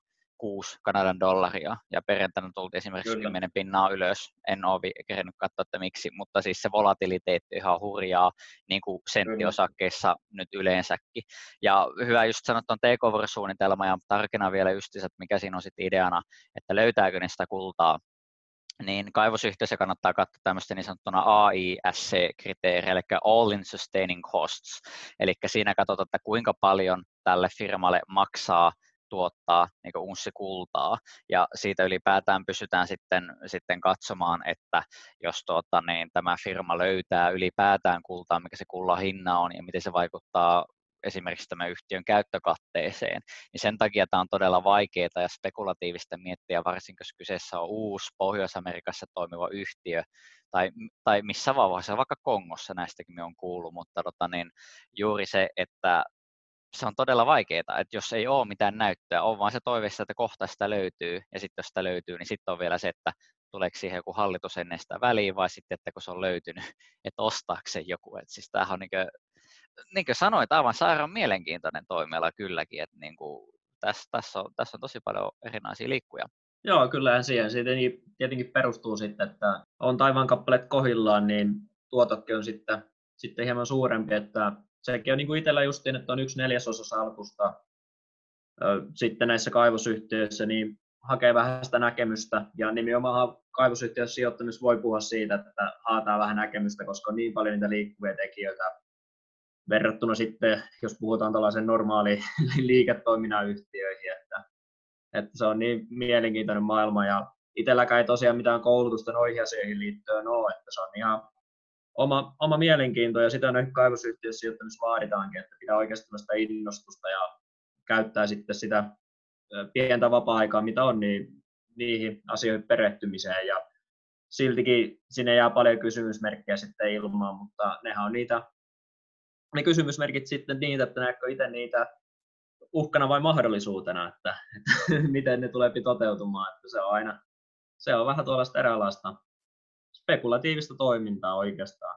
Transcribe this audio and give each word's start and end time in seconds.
6 0.47 0.79
Kanadan 0.83 1.21
dollaria 1.21 1.77
ja 1.93 2.03
perjantaina 2.03 2.51
tultiin 2.55 2.79
esimerkiksi 2.79 3.13
Kyllä. 3.13 3.29
10 3.29 3.51
pinnaa 3.55 3.91
ylös. 3.91 4.19
En 4.49 4.65
ole 4.65 4.81
kerännyt 5.07 5.35
katsoa, 5.39 5.63
että 5.63 5.79
miksi, 5.79 6.11
mutta 6.17 6.43
siis 6.43 6.63
se 6.63 6.69
volatiliteetti 6.73 7.57
on 7.57 7.57
ihan 7.57 7.81
hurjaa 7.81 8.33
niin 8.69 8.81
kuin 8.81 9.03
senttiosakkeissa 9.11 10.09
Kyllä. 10.09 10.43
nyt 10.43 10.49
yleensäkin. 10.55 11.23
Ja 11.63 11.87
hyvä 12.07 12.25
just 12.25 12.41
sanoa 12.45 12.63
tuon 12.67 12.79
takeover-suunnitelma 12.81 13.87
ja 13.87 13.99
tarkena 14.09 14.53
vielä 14.53 14.71
että 14.97 15.09
mikä 15.19 15.39
siinä 15.39 15.57
on 15.57 15.63
sitten 15.63 15.87
ideana, 15.87 16.23
että 16.55 16.75
löytääkö 16.75 17.21
ne 17.21 17.29
sitä 17.29 17.45
kultaa 17.49 17.99
niin 18.83 19.13
kaivosyhteisö 19.13 19.77
kannattaa 19.77 20.15
katsoa 20.15 20.41
tämmöistä 20.45 20.75
niin 20.75 20.85
sanottuna 20.85 21.21
AISC-kriteeriä, 21.21 22.93
eli 22.93 23.01
All 23.25 23.51
in 23.51 23.65
Sustaining 23.65 24.23
Costs. 24.33 24.81
Eli 25.21 25.33
siinä 25.47 25.75
katsotaan, 25.75 26.07
että 26.07 26.19
kuinka 26.25 26.55
paljon 26.61 27.05
tälle 27.25 27.49
firmalle 27.59 28.01
maksaa 28.09 28.73
tuottaa 29.09 29.69
niin 29.85 29.93
unssikultaa. 29.97 30.99
Ja 31.29 31.49
siitä 31.55 31.85
ylipäätään 31.85 32.47
pysytään 32.47 32.87
sitten, 32.89 33.25
sitten 33.47 33.81
katsomaan, 33.81 34.49
että 34.49 34.83
jos 35.23 35.43
tuota, 35.47 35.81
niin 35.81 36.09
tämä 36.13 36.37
firma 36.45 36.79
löytää 36.79 37.31
ylipäätään 37.31 38.03
kultaa, 38.03 38.41
mikä 38.41 38.57
se 38.57 38.65
kullan 38.69 39.01
hinna 39.01 39.39
on 39.39 39.57
ja 39.57 39.63
miten 39.63 39.81
se 39.81 39.93
vaikuttaa 39.93 40.65
esimerkiksi 41.07 41.49
tämän 41.49 41.71
yhtiön 41.71 42.05
käyttökatteeseen, 42.05 43.21
niin 43.53 43.61
sen 43.61 43.79
takia 43.79 44.07
tämä 44.11 44.21
on 44.21 44.29
todella 44.31 44.65
vaikeaa 44.65 45.09
ja 45.17 45.29
spekulatiivista 45.29 46.17
miettiä, 46.17 46.65
varsinkin 46.65 47.01
jos 47.01 47.13
kyseessä 47.19 47.61
on 47.61 47.69
uusi 47.69 48.11
Pohjois-Amerikassa 48.19 49.07
toimiva 49.15 49.49
yhtiö, 49.49 50.03
tai, 50.51 50.71
tai 51.05 51.23
missä 51.23 51.55
vaiheessa, 51.55 51.97
vaikka 51.97 52.17
Kongossa 52.23 52.75
näistäkin 52.75 53.21
on 53.21 53.37
kuullut, 53.37 53.75
mutta 53.75 54.03
tota, 54.03 54.29
niin 54.29 54.51
juuri 54.97 55.27
se, 55.27 55.49
että 55.57 56.05
se 56.79 56.87
on 56.87 56.95
todella 56.97 57.27
vaikeaa, 57.27 57.79
että 57.81 57.97
jos 57.97 58.13
ei 58.13 58.27
ole 58.27 58.49
mitään 58.49 58.79
näyttöä, 58.79 59.23
on 59.23 59.39
vaan 59.39 59.53
se 59.53 59.59
toiveessa, 59.65 60.03
että 60.03 60.15
kohta 60.17 60.47
sitä 60.47 60.71
löytyy, 60.71 61.21
ja 61.33 61.41
sitten 61.41 61.63
jos 61.63 61.67
sitä 61.67 61.85
löytyy, 61.85 62.19
niin 62.19 62.27
sitten 62.27 62.53
on 62.53 62.59
vielä 62.59 62.79
se, 62.79 62.89
että 62.89 63.13
tuleeko 63.51 63.79
siihen 63.79 63.97
joku 63.97 64.13
hallitus 64.13 64.57
ennen 64.57 64.79
sitä 64.79 65.01
väliin, 65.01 65.37
vai 65.37 65.51
sitten, 65.51 65.75
että 65.75 65.93
kun 65.93 66.03
se 66.03 66.11
on 66.11 66.21
löytynyt, 66.21 66.65
että 67.05 67.23
ostaako 67.23 67.63
se 67.69 67.81
joku. 67.81 68.17
että 68.17 68.35
siis 68.35 68.49
tämähän 68.53 68.73
on 68.73 68.81
niin 68.81 68.91
kuin, 68.91 69.09
niin 69.95 70.05
kuin 70.05 70.17
sanoit, 70.17 70.53
aivan 70.53 70.75
sairaan 70.75 71.11
mielenkiintoinen 71.11 71.85
toimiala 71.89 72.33
kylläkin, 72.33 72.83
että 72.83 72.97
niin 73.01 73.17
kuin, 73.17 73.51
tässä, 73.81 74.09
tässä, 74.11 74.41
on, 74.41 74.51
tässä 74.57 74.77
on 74.77 74.81
tosi 74.81 74.99
paljon 75.05 75.31
erinäisiä 75.47 75.89
liikkuja. 75.89 76.25
Joo, 76.65 76.89
kyllähän 76.89 77.25
siihen. 77.25 77.51
Siitä 77.51 77.71
tietenkin 78.19 78.51
perustuu 78.53 78.97
sitten, 78.97 79.31
että 79.31 79.65
on 79.81 79.97
taivaan 79.97 80.27
kappaleet 80.27 80.69
kohillaan, 80.69 81.27
niin 81.27 81.55
tuotokki 81.91 82.35
on 82.35 82.45
sitten, 82.45 82.85
sitten 83.17 83.45
hieman 83.45 83.67
suurempi, 83.67 84.15
että 84.15 84.53
sekin 84.87 85.13
on 85.13 85.19
niin 85.19 85.27
kuin 85.27 85.39
itsellä 85.39 85.65
justiin, 85.65 85.97
että 85.97 86.13
on 86.13 86.19
yksi 86.19 86.39
neljäsosa 86.39 86.85
salkusta 86.85 87.55
sitten 88.95 89.29
näissä 89.29 89.51
kaivosyhtiöissä, 89.51 90.47
niin 90.47 90.79
hakee 91.09 91.35
vähän 91.35 91.65
sitä 91.65 91.79
näkemystä, 91.79 92.45
ja 92.59 92.73
nimenomaan 92.73 93.37
kaivosyhtiössä 93.51 94.15
sijoittamissa 94.15 94.63
voi 94.63 94.79
puhua 94.79 95.01
siitä, 95.01 95.35
että 95.35 95.73
haetaan 95.85 96.21
vähän 96.21 96.37
näkemystä, 96.37 96.85
koska 96.85 97.11
on 97.11 97.17
niin 97.17 97.33
paljon 97.33 97.55
niitä 97.55 97.71
liikkuvia 97.71 98.17
tekijöitä. 98.17 98.65
Verrattuna 99.69 100.15
sitten, 100.15 100.63
jos 100.83 100.97
puhutaan 101.01 101.33
tällaisen 101.33 101.67
normaali 101.67 102.21
liiketoiminnan 102.71 103.49
yhtiöihin, 103.49 104.13
että, 104.13 104.45
että 105.15 105.31
se 105.35 105.45
on 105.47 105.59
niin 105.59 105.87
mielenkiintoinen 105.91 106.63
maailma, 106.63 107.07
ja 107.07 107.27
itselläkään 107.57 108.01
ei 108.01 108.07
tosiaan 108.07 108.37
mitään 108.37 108.61
koulutusta 108.61 109.13
noihin 109.13 109.43
asioihin 109.43 109.79
liittyen 109.79 110.29
ole, 110.29 110.51
että 110.51 110.71
se 110.71 110.81
on 110.81 110.89
ihan 110.97 111.23
oma, 111.97 112.37
oma 112.41 112.59
mielenkiinto, 112.59 113.21
ja 113.21 113.31
sitä 113.31 113.53
noihin 113.53 113.73
kaivosyhtiöissä 113.73 114.41
sijoittamissa 114.41 114.87
vaaditaankin, 114.87 115.41
että 115.41 115.57
pitää 115.61 115.77
oikeasti 115.77 116.19
sitä 116.19 116.33
innostusta 116.37 117.09
ja 117.11 117.39
käyttää 117.89 118.27
sitten 118.27 118.55
sitä 118.55 118.91
pientä 119.73 120.11
vapaa-aikaa, 120.11 120.63
mitä 120.63 120.85
on, 120.85 121.01
niin 121.01 121.29
niihin 121.77 122.23
asioihin 122.29 122.69
perehtymiseen. 122.69 123.47
Ja 123.47 123.67
siltikin 124.31 124.99
sinne 125.11 125.35
jää 125.35 125.51
paljon 125.51 125.79
kysymysmerkkejä 125.79 126.57
sitten 126.57 126.91
ilmaan, 126.91 127.37
mutta 127.37 127.81
nehän 127.85 128.07
on 128.07 128.13
niitä, 128.13 128.43
ne 129.55 129.63
kysymysmerkit 129.63 130.27
sitten 130.27 130.61
niitä, 130.61 130.85
että 130.85 131.01
näetkö 131.01 131.31
itse 131.31 131.51
niitä 131.51 131.87
uhkana 132.73 133.09
vai 133.09 133.21
mahdollisuutena, 133.21 134.09
että, 134.09 134.37
että 134.57 135.09
miten 135.13 135.41
ne 135.41 135.49
tulee 135.49 135.73
toteutumaan, 135.85 136.55
että 136.57 136.69
se 136.71 136.81
on 136.81 136.93
aina, 136.93 137.21
se 137.79 137.95
on 137.95 138.07
vähän 138.07 138.25
tuollaista 138.25 138.59
eräänlaista 138.59 139.15
spekulatiivista 140.07 140.75
toimintaa 140.79 141.35
oikeastaan. 141.35 141.97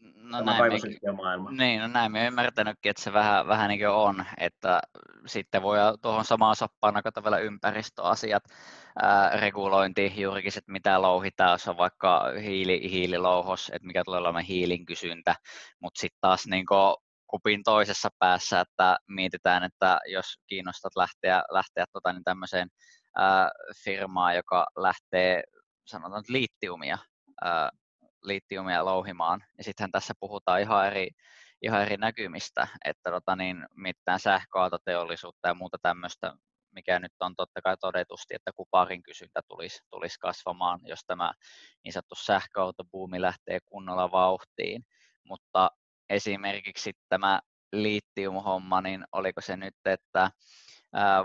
No 0.00 0.40
näin, 0.40 0.72
me, 0.72 0.78
niin, 1.58 1.80
no 1.80 1.86
näin 1.86 2.12
me 2.12 2.26
ymmärtänytkin, 2.26 2.90
että 2.90 3.02
se 3.02 3.12
vähän, 3.12 3.48
vähän 3.48 3.68
niin 3.68 3.80
kuin 3.80 3.88
on, 3.88 4.24
että 4.38 4.80
sitten 5.26 5.62
voi 5.62 5.78
tuohon 6.02 6.24
samaan 6.24 6.56
soppaan 6.56 6.94
nakata 6.94 7.24
vielä 7.24 7.38
ympäristöasiat, 7.38 8.42
ää, 9.02 9.30
regulointi, 9.40 10.12
juurikin 10.16 10.52
että 10.56 10.72
mitä 10.72 11.02
louhitaan, 11.02 11.50
jos 11.50 11.68
on 11.68 11.76
vaikka 11.76 12.24
hiili, 12.42 12.90
hiililouhos, 12.90 13.70
että 13.74 13.86
mikä 13.86 14.04
tulee 14.04 14.20
olemaan 14.20 14.44
hiilin 14.44 14.86
kysyntä, 14.86 15.34
mutta 15.82 16.00
sitten 16.00 16.18
taas 16.20 16.46
niin 16.46 16.66
kuin 16.66 16.96
kupin 17.26 17.62
toisessa 17.62 18.08
päässä, 18.18 18.60
että 18.60 18.96
mietitään, 19.08 19.64
että 19.64 20.00
jos 20.06 20.26
kiinnostat 20.46 20.96
lähteä, 20.96 21.42
lähteä 21.50 21.84
tota, 21.92 22.12
niin 22.12 22.24
tämmöiseen 22.24 22.68
ää, 23.16 23.50
firmaan, 23.84 24.36
joka 24.36 24.66
lähtee 24.76 25.42
sanotaan 25.86 26.24
liittiumia 26.28 26.98
ää, 27.44 27.70
litiumia 28.22 28.84
louhimaan. 28.84 29.44
Ja 29.58 29.64
sittenhän 29.64 29.92
tässä 29.92 30.14
puhutaan 30.20 30.60
ihan 30.60 30.86
eri, 30.86 31.10
ihan 31.62 31.82
eri 31.82 31.96
näkymistä, 31.96 32.68
että 32.84 33.10
tota 33.10 33.36
niin, 33.36 33.66
mitään 33.76 34.20
sähköautoteollisuutta 34.20 35.48
ja 35.48 35.54
muuta 35.54 35.78
tämmöistä, 35.82 36.34
mikä 36.72 36.98
nyt 36.98 37.12
on 37.20 37.36
totta 37.36 37.62
kai 37.62 37.76
todetusti, 37.76 38.34
että 38.34 38.50
kuparin 38.56 39.02
kysyntä 39.02 39.40
tulisi, 39.48 39.80
tulisi 39.90 40.18
kasvamaan, 40.20 40.80
jos 40.82 41.00
tämä 41.06 41.32
niin 41.84 41.92
sanottu 41.92 42.14
sähköautobuumi 42.14 43.20
lähtee 43.20 43.58
kunnolla 43.64 44.10
vauhtiin. 44.10 44.82
Mutta 45.24 45.70
esimerkiksi 46.10 46.92
tämä 47.08 47.40
litiumhomma, 47.72 48.80
niin 48.80 49.04
oliko 49.12 49.40
se 49.40 49.56
nyt, 49.56 49.74
että 49.84 50.30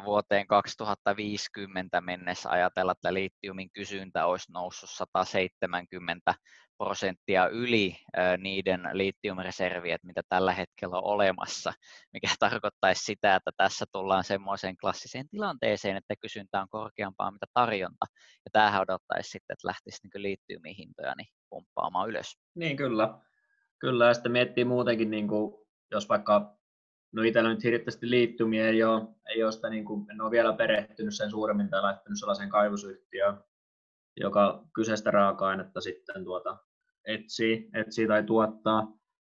vuoteen 0.06 0.48
2050 0.48 2.02
mennessä 2.02 2.50
ajatella, 2.50 2.92
että 2.92 3.14
litiumin 3.14 3.72
kysyntä 3.72 4.26
olisi 4.26 4.52
noussut 4.52 4.90
170 4.90 6.34
prosenttia 6.78 7.48
yli 7.48 7.96
niiden 8.38 8.90
litiumreserviä, 8.94 9.98
mitä 10.04 10.22
tällä 10.30 10.54
hetkellä 10.54 10.98
on 10.98 11.04
olemassa, 11.04 11.74
mikä 12.14 12.28
tarkoittaisi 12.40 13.04
sitä, 13.04 13.36
että 13.36 13.52
tässä 13.58 13.86
tullaan 13.92 14.24
semmoiseen 14.24 14.78
klassiseen 14.78 15.30
tilanteeseen, 15.30 15.98
että 15.98 16.16
kysyntä 16.22 16.62
on 16.62 16.68
korkeampaa 16.70 17.32
mitä 17.32 17.46
tarjonta, 17.54 18.06
ja 18.46 18.50
tämähän 18.52 18.82
odottaisi 18.82 19.30
sitten, 19.30 19.54
että 19.54 19.68
lähtisi 19.68 20.00
niin 20.04 20.24
litiumin 20.24 20.76
hintoja 20.76 21.14
niin 21.18 21.28
pumppaamaan 21.50 22.10
ylös. 22.10 22.38
Niin 22.56 22.78
kyllä, 22.78 23.20
kyllä, 23.80 24.06
ja 24.06 24.14
sitten 24.14 24.32
miettii 24.32 24.66
muutenkin, 24.66 25.12
niin 25.12 25.28
kuin, 25.28 25.66
jos 25.92 26.10
vaikka 26.10 26.58
No 27.14 27.24
itsellä 27.24 27.50
nyt 27.50 27.64
hirveästi 27.64 28.10
liittymia 28.10 28.68
ei 28.68 28.84
ole, 28.84 29.02
ei 29.26 29.44
ole 29.44 29.52
sitä, 29.52 29.70
niin 29.70 29.86
kuin, 29.86 30.12
en 30.12 30.22
ole 30.22 30.32
vielä 30.32 30.54
perehtynyt 30.54 31.16
sen 31.16 31.30
suuremmin 31.30 31.70
tai 31.70 31.82
laittanut 31.82 32.20
sellaisen 32.20 32.50
kaivosyhtiöön, 32.50 33.44
joka 34.18 34.64
kyseistä 34.74 35.12
raaka-ainetta 35.12 35.82
sitten 35.82 36.24
tuota, 36.24 36.58
etsii, 37.08 37.70
etsii 37.74 38.08
tai 38.08 38.24
tuottaa. 38.24 38.88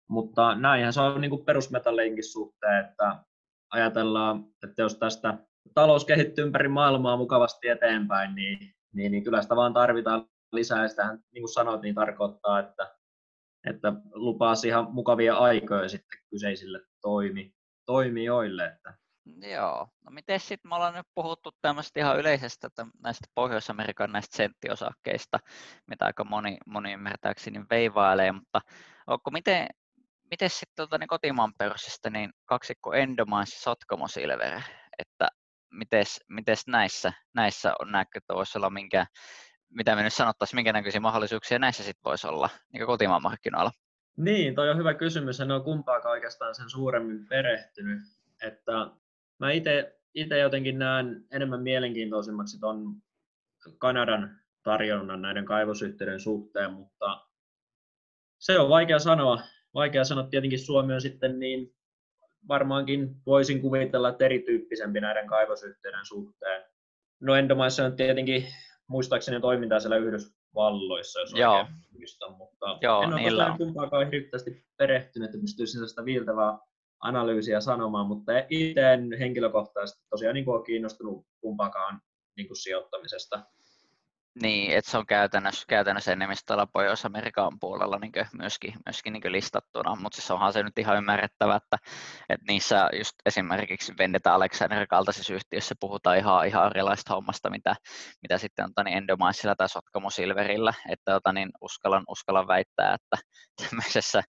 Mutta 0.10 0.56
näinhän 0.56 0.94
se 0.94 1.02
on 1.02 1.22
niin 1.22 1.30
kuin 1.30 1.46
perusmetallinkin 1.46 2.24
suhteen, 2.24 2.86
että 2.86 3.24
ajatellaan, 3.70 4.46
että 4.64 4.82
jos 4.82 4.96
tästä 4.96 5.38
talous 5.74 6.06
kehittyy 6.06 6.46
ympäri 6.46 6.68
maailmaa 6.68 7.18
mukavasti 7.18 7.68
eteenpäin, 7.68 8.36
niin, 8.36 8.74
niin, 8.94 9.12
niin 9.12 9.24
kyllä 9.24 9.42
sitä 9.42 9.56
vaan 9.56 9.74
tarvitaan 9.74 10.26
lisää. 10.52 10.82
Ja 10.84 10.90
sitähän, 10.90 11.20
niin 11.34 11.42
kuin 11.42 11.54
sanoit, 11.54 11.82
niin 11.82 11.96
tarkoittaa, 11.96 12.60
että, 12.60 12.96
että 13.70 13.94
lupaa 14.14 14.54
ihan 14.68 14.88
mukavia 14.92 15.36
aikoja 15.36 15.90
sitten 15.90 16.20
kyseisille 16.30 16.82
toimi, 17.02 17.59
toimijoille. 17.90 18.66
Että. 18.66 18.94
Joo, 19.52 19.88
no 20.06 20.12
miten 20.12 20.40
sitten 20.40 20.70
me 20.70 20.76
ollaan 20.76 20.94
nyt 20.94 21.08
puhuttu 21.16 21.52
tämmöistä 21.62 22.00
ihan 22.00 22.20
yleisestä 22.20 22.70
näistä 23.04 23.28
Pohjois-Amerikan 23.36 24.12
näistä 24.12 24.38
senttiosakkeista, 24.38 25.40
mitä 25.88 26.06
aika 26.06 26.24
moni, 26.24 26.58
moni 26.66 26.94
ymmärtääkseni 26.94 27.66
veivailee, 27.70 28.32
mutta 28.32 28.62
onko 29.08 29.32
miten, 29.32 29.68
miten 30.32 30.50
sitten 30.50 30.76
tuota, 30.76 30.98
niin 30.98 31.08
kotimaan 31.08 31.54
pörssistä 31.58 32.10
niin 32.10 32.30
kaksikko 32.46 32.94
Endomans 32.94 33.54
ja 33.54 33.60
Sotkamo 33.60 34.08
Silver, 34.08 34.62
että 35.00 35.28
mites, 35.72 36.20
mites 36.28 36.68
näissä, 36.68 37.14
näissä 37.34 37.74
on 37.80 37.96
että 38.16 38.34
voisi 38.34 38.58
olla 38.58 38.70
minkä, 38.70 39.06
mitä 39.70 39.96
me 39.96 40.04
nyt 40.04 40.14
sanottaisiin, 40.14 40.58
minkä 40.58 40.74
näköisiä 40.74 41.02
mahdollisuuksia 41.02 41.60
näissä 41.60 41.84
sitten 41.84 42.10
voisi 42.10 42.28
olla 42.28 42.50
niin 42.74 42.86
kotimaan 42.86 43.22
markkinoilla? 43.22 43.72
Niin, 44.18 44.56
toi 44.56 44.70
on 44.70 44.78
hyvä 44.78 44.94
kysymys. 44.94 45.40
En 45.40 45.52
ole 45.52 45.64
kumpaakaan 45.64 46.12
oikeastaan 46.12 46.56
sen 46.56 46.70
suuremmin 46.70 47.28
perehtynyt. 47.28 48.00
Että 48.44 48.72
mä 49.40 49.52
itse 50.14 50.40
jotenkin 50.42 50.80
näen 50.80 51.26
enemmän 51.32 51.62
mielenkiintoisemmaksi 51.62 52.60
tuon 52.60 52.96
Kanadan 53.78 54.40
tarjonnan 54.64 55.22
näiden 55.22 55.46
kaivosyhtiöiden 55.46 56.20
suhteen, 56.20 56.74
mutta 56.74 57.26
se 58.40 58.60
on 58.60 58.70
vaikea 58.70 59.00
sanoa. 59.00 59.42
Vaikea 59.74 60.04
sanoa, 60.04 60.28
tietenkin 60.28 60.60
Suomi 60.60 60.94
on 60.94 61.02
sitten 61.02 61.40
niin 61.40 61.76
varmaankin 62.48 63.16
voisin 63.26 63.62
kuvitella, 63.62 64.10
että 64.10 64.26
erityyppisempi 64.26 65.02
näiden 65.02 65.28
kaivosyhtiöiden 65.28 66.06
suhteen. 66.06 66.64
No 67.20 67.36
Endomaissa 67.36 67.86
on 67.86 67.96
tietenkin 67.96 68.46
muistaakseni 68.88 69.42
toimintaa 69.42 69.80
siellä 69.80 69.98
Yhdysvalloissa, 70.50 71.20
jos 71.20 71.34
Joo. 71.34 71.54
oikein 71.58 71.76
muistan, 71.92 72.38
mutta 72.38 72.78
Joo, 72.82 73.02
en 73.02 73.14
ole 73.14 73.24
tosiaan 73.24 73.58
kumpaakaan 73.58 74.12
hirveästi 74.12 74.66
perehtynyt, 74.78 75.30
että 75.30 75.42
pystyisin 75.42 75.90
sitä 75.90 76.06
viiltävää 76.06 76.58
analyysiä 77.00 77.62
sanomaan, 77.62 78.08
mutta 78.08 78.32
itse 78.50 78.94
en 78.94 79.10
henkilökohtaisesti 79.20 80.06
tosiaan 80.10 80.34
niin 80.34 80.50
ole 80.50 80.64
kiinnostunut 80.64 81.26
kumpaakaan 81.42 82.02
niin 82.38 82.48
kuin 82.48 82.58
sijoittamisesta. 82.58 83.44
Niin, 84.36 84.78
että 84.78 84.92
se 84.92 84.98
on 84.98 85.06
käytännössä, 85.06 85.66
käytännössä 85.68 86.12
enemmistöllä 86.12 86.68
Pohjois-Amerikan 86.74 87.60
puolella 87.60 88.00
niin 88.00 88.12
myöskin, 88.38 88.74
myöskin 88.86 89.14
niin 89.14 89.32
listattuna, 89.32 89.96
mutta 89.96 90.16
siis 90.16 90.32
onhan 90.32 90.54
se 90.54 90.64
nyt 90.64 90.80
ihan 90.80 90.98
ymmärrettävä, 90.98 91.56
että, 91.56 91.78
että 92.30 92.46
niissä 92.48 92.90
just 92.98 93.14
esimerkiksi 93.26 93.94
Vendetta 93.98 94.34
Alexander 94.34 94.88
kaltaisissa 94.88 95.34
yhtiöissä 95.34 95.76
puhutaan 95.80 96.18
ihan, 96.18 96.48
ihan 96.48 96.72
erilaista 96.76 97.14
hommasta, 97.14 97.50
mitä, 97.50 97.76
mitä 98.22 98.38
sitten 98.38 98.66
on 98.66 98.86
niin 98.86 98.98
Endomaisilla 98.98 99.56
tai 99.56 99.70
Sotkamo 99.70 100.10
Silverillä, 100.10 100.74
että 100.90 101.16
ota, 101.16 101.34
niin 101.34 101.50
uskallan, 101.62 102.04
uskallan 102.08 102.48
väittää, 102.48 102.94
että 102.94 103.18
tämmöisessä, 103.70 104.22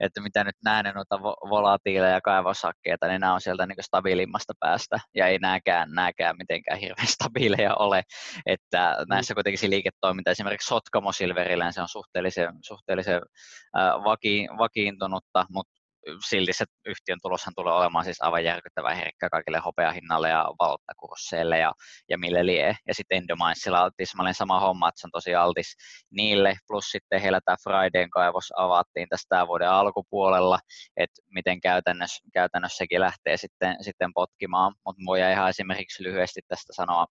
että 0.00 0.20
mitä 0.20 0.44
nyt 0.44 0.56
näen 0.64 0.94
noita 0.94 1.22
volatiileja 1.22 2.20
kaivosakkeita, 2.20 3.08
niin 3.08 3.20
nämä 3.20 3.34
on 3.34 3.40
sieltä 3.40 3.66
niin 3.66 3.76
stabiilimmasta 3.80 4.52
päästä, 4.60 4.98
ja 5.14 5.26
ei 5.26 5.38
nääkään, 5.38 5.90
nääkään 5.90 6.36
mitenkään 6.38 6.78
hirveän 6.78 7.06
stabiileja 7.16 7.74
ole, 7.74 8.02
että 8.46 8.96
näissä 9.08 9.34
kuitenkin 9.48 9.68
se 9.68 9.70
liiketoiminta. 9.70 10.30
Esimerkiksi 10.30 10.68
Sotkamo 10.68 11.12
Silverillä, 11.12 11.72
se 11.72 11.80
on 11.82 11.88
suhteellisen, 11.88 12.54
suhteellisen 12.62 13.20
vaki, 14.04 14.48
vakiintunutta, 14.58 15.46
mutta 15.50 15.72
silti 16.28 16.52
se 16.52 16.64
yhtiön 16.86 17.18
tuloshan 17.22 17.52
tulee 17.56 17.74
olemaan 17.74 18.04
siis 18.04 18.20
aivan 18.20 18.44
järkyttävän 18.44 18.96
herkkä 18.96 19.28
kaikille 19.30 19.58
hopeahinnalle 19.58 20.28
ja 20.28 20.44
valuuttakursseille 20.58 21.58
ja, 21.58 21.72
ja 22.08 22.18
mille 22.18 22.46
lie. 22.46 22.76
Ja 22.86 22.94
sitten 22.94 23.18
Endominesilla 23.18 23.82
on 23.82 23.90
tismalleen 23.96 24.34
sama 24.34 24.60
homma, 24.60 24.88
että 24.88 25.00
se 25.00 25.06
on 25.06 25.10
tosi 25.10 25.34
altis 25.34 25.76
niille, 26.10 26.54
plus 26.66 26.84
sitten 26.84 27.20
heillä 27.20 27.40
tämä 27.44 27.56
Fridayn 27.62 28.10
kaivos 28.10 28.52
avattiin 28.56 29.08
tästä 29.08 29.26
tämän 29.28 29.48
vuoden 29.48 29.70
alkupuolella, 29.70 30.58
että 30.96 31.22
miten 31.34 31.60
käytännössä, 31.60 32.24
käytännössä 32.32 32.76
sekin 32.76 33.00
lähtee 33.00 33.36
sitten, 33.36 33.76
sitten 33.80 34.10
potkimaan, 34.14 34.74
mutta 34.86 35.02
voi 35.06 35.20
ihan 35.20 35.48
esimerkiksi 35.48 36.02
lyhyesti 36.02 36.40
tästä 36.48 36.72
sanoa 36.72 37.06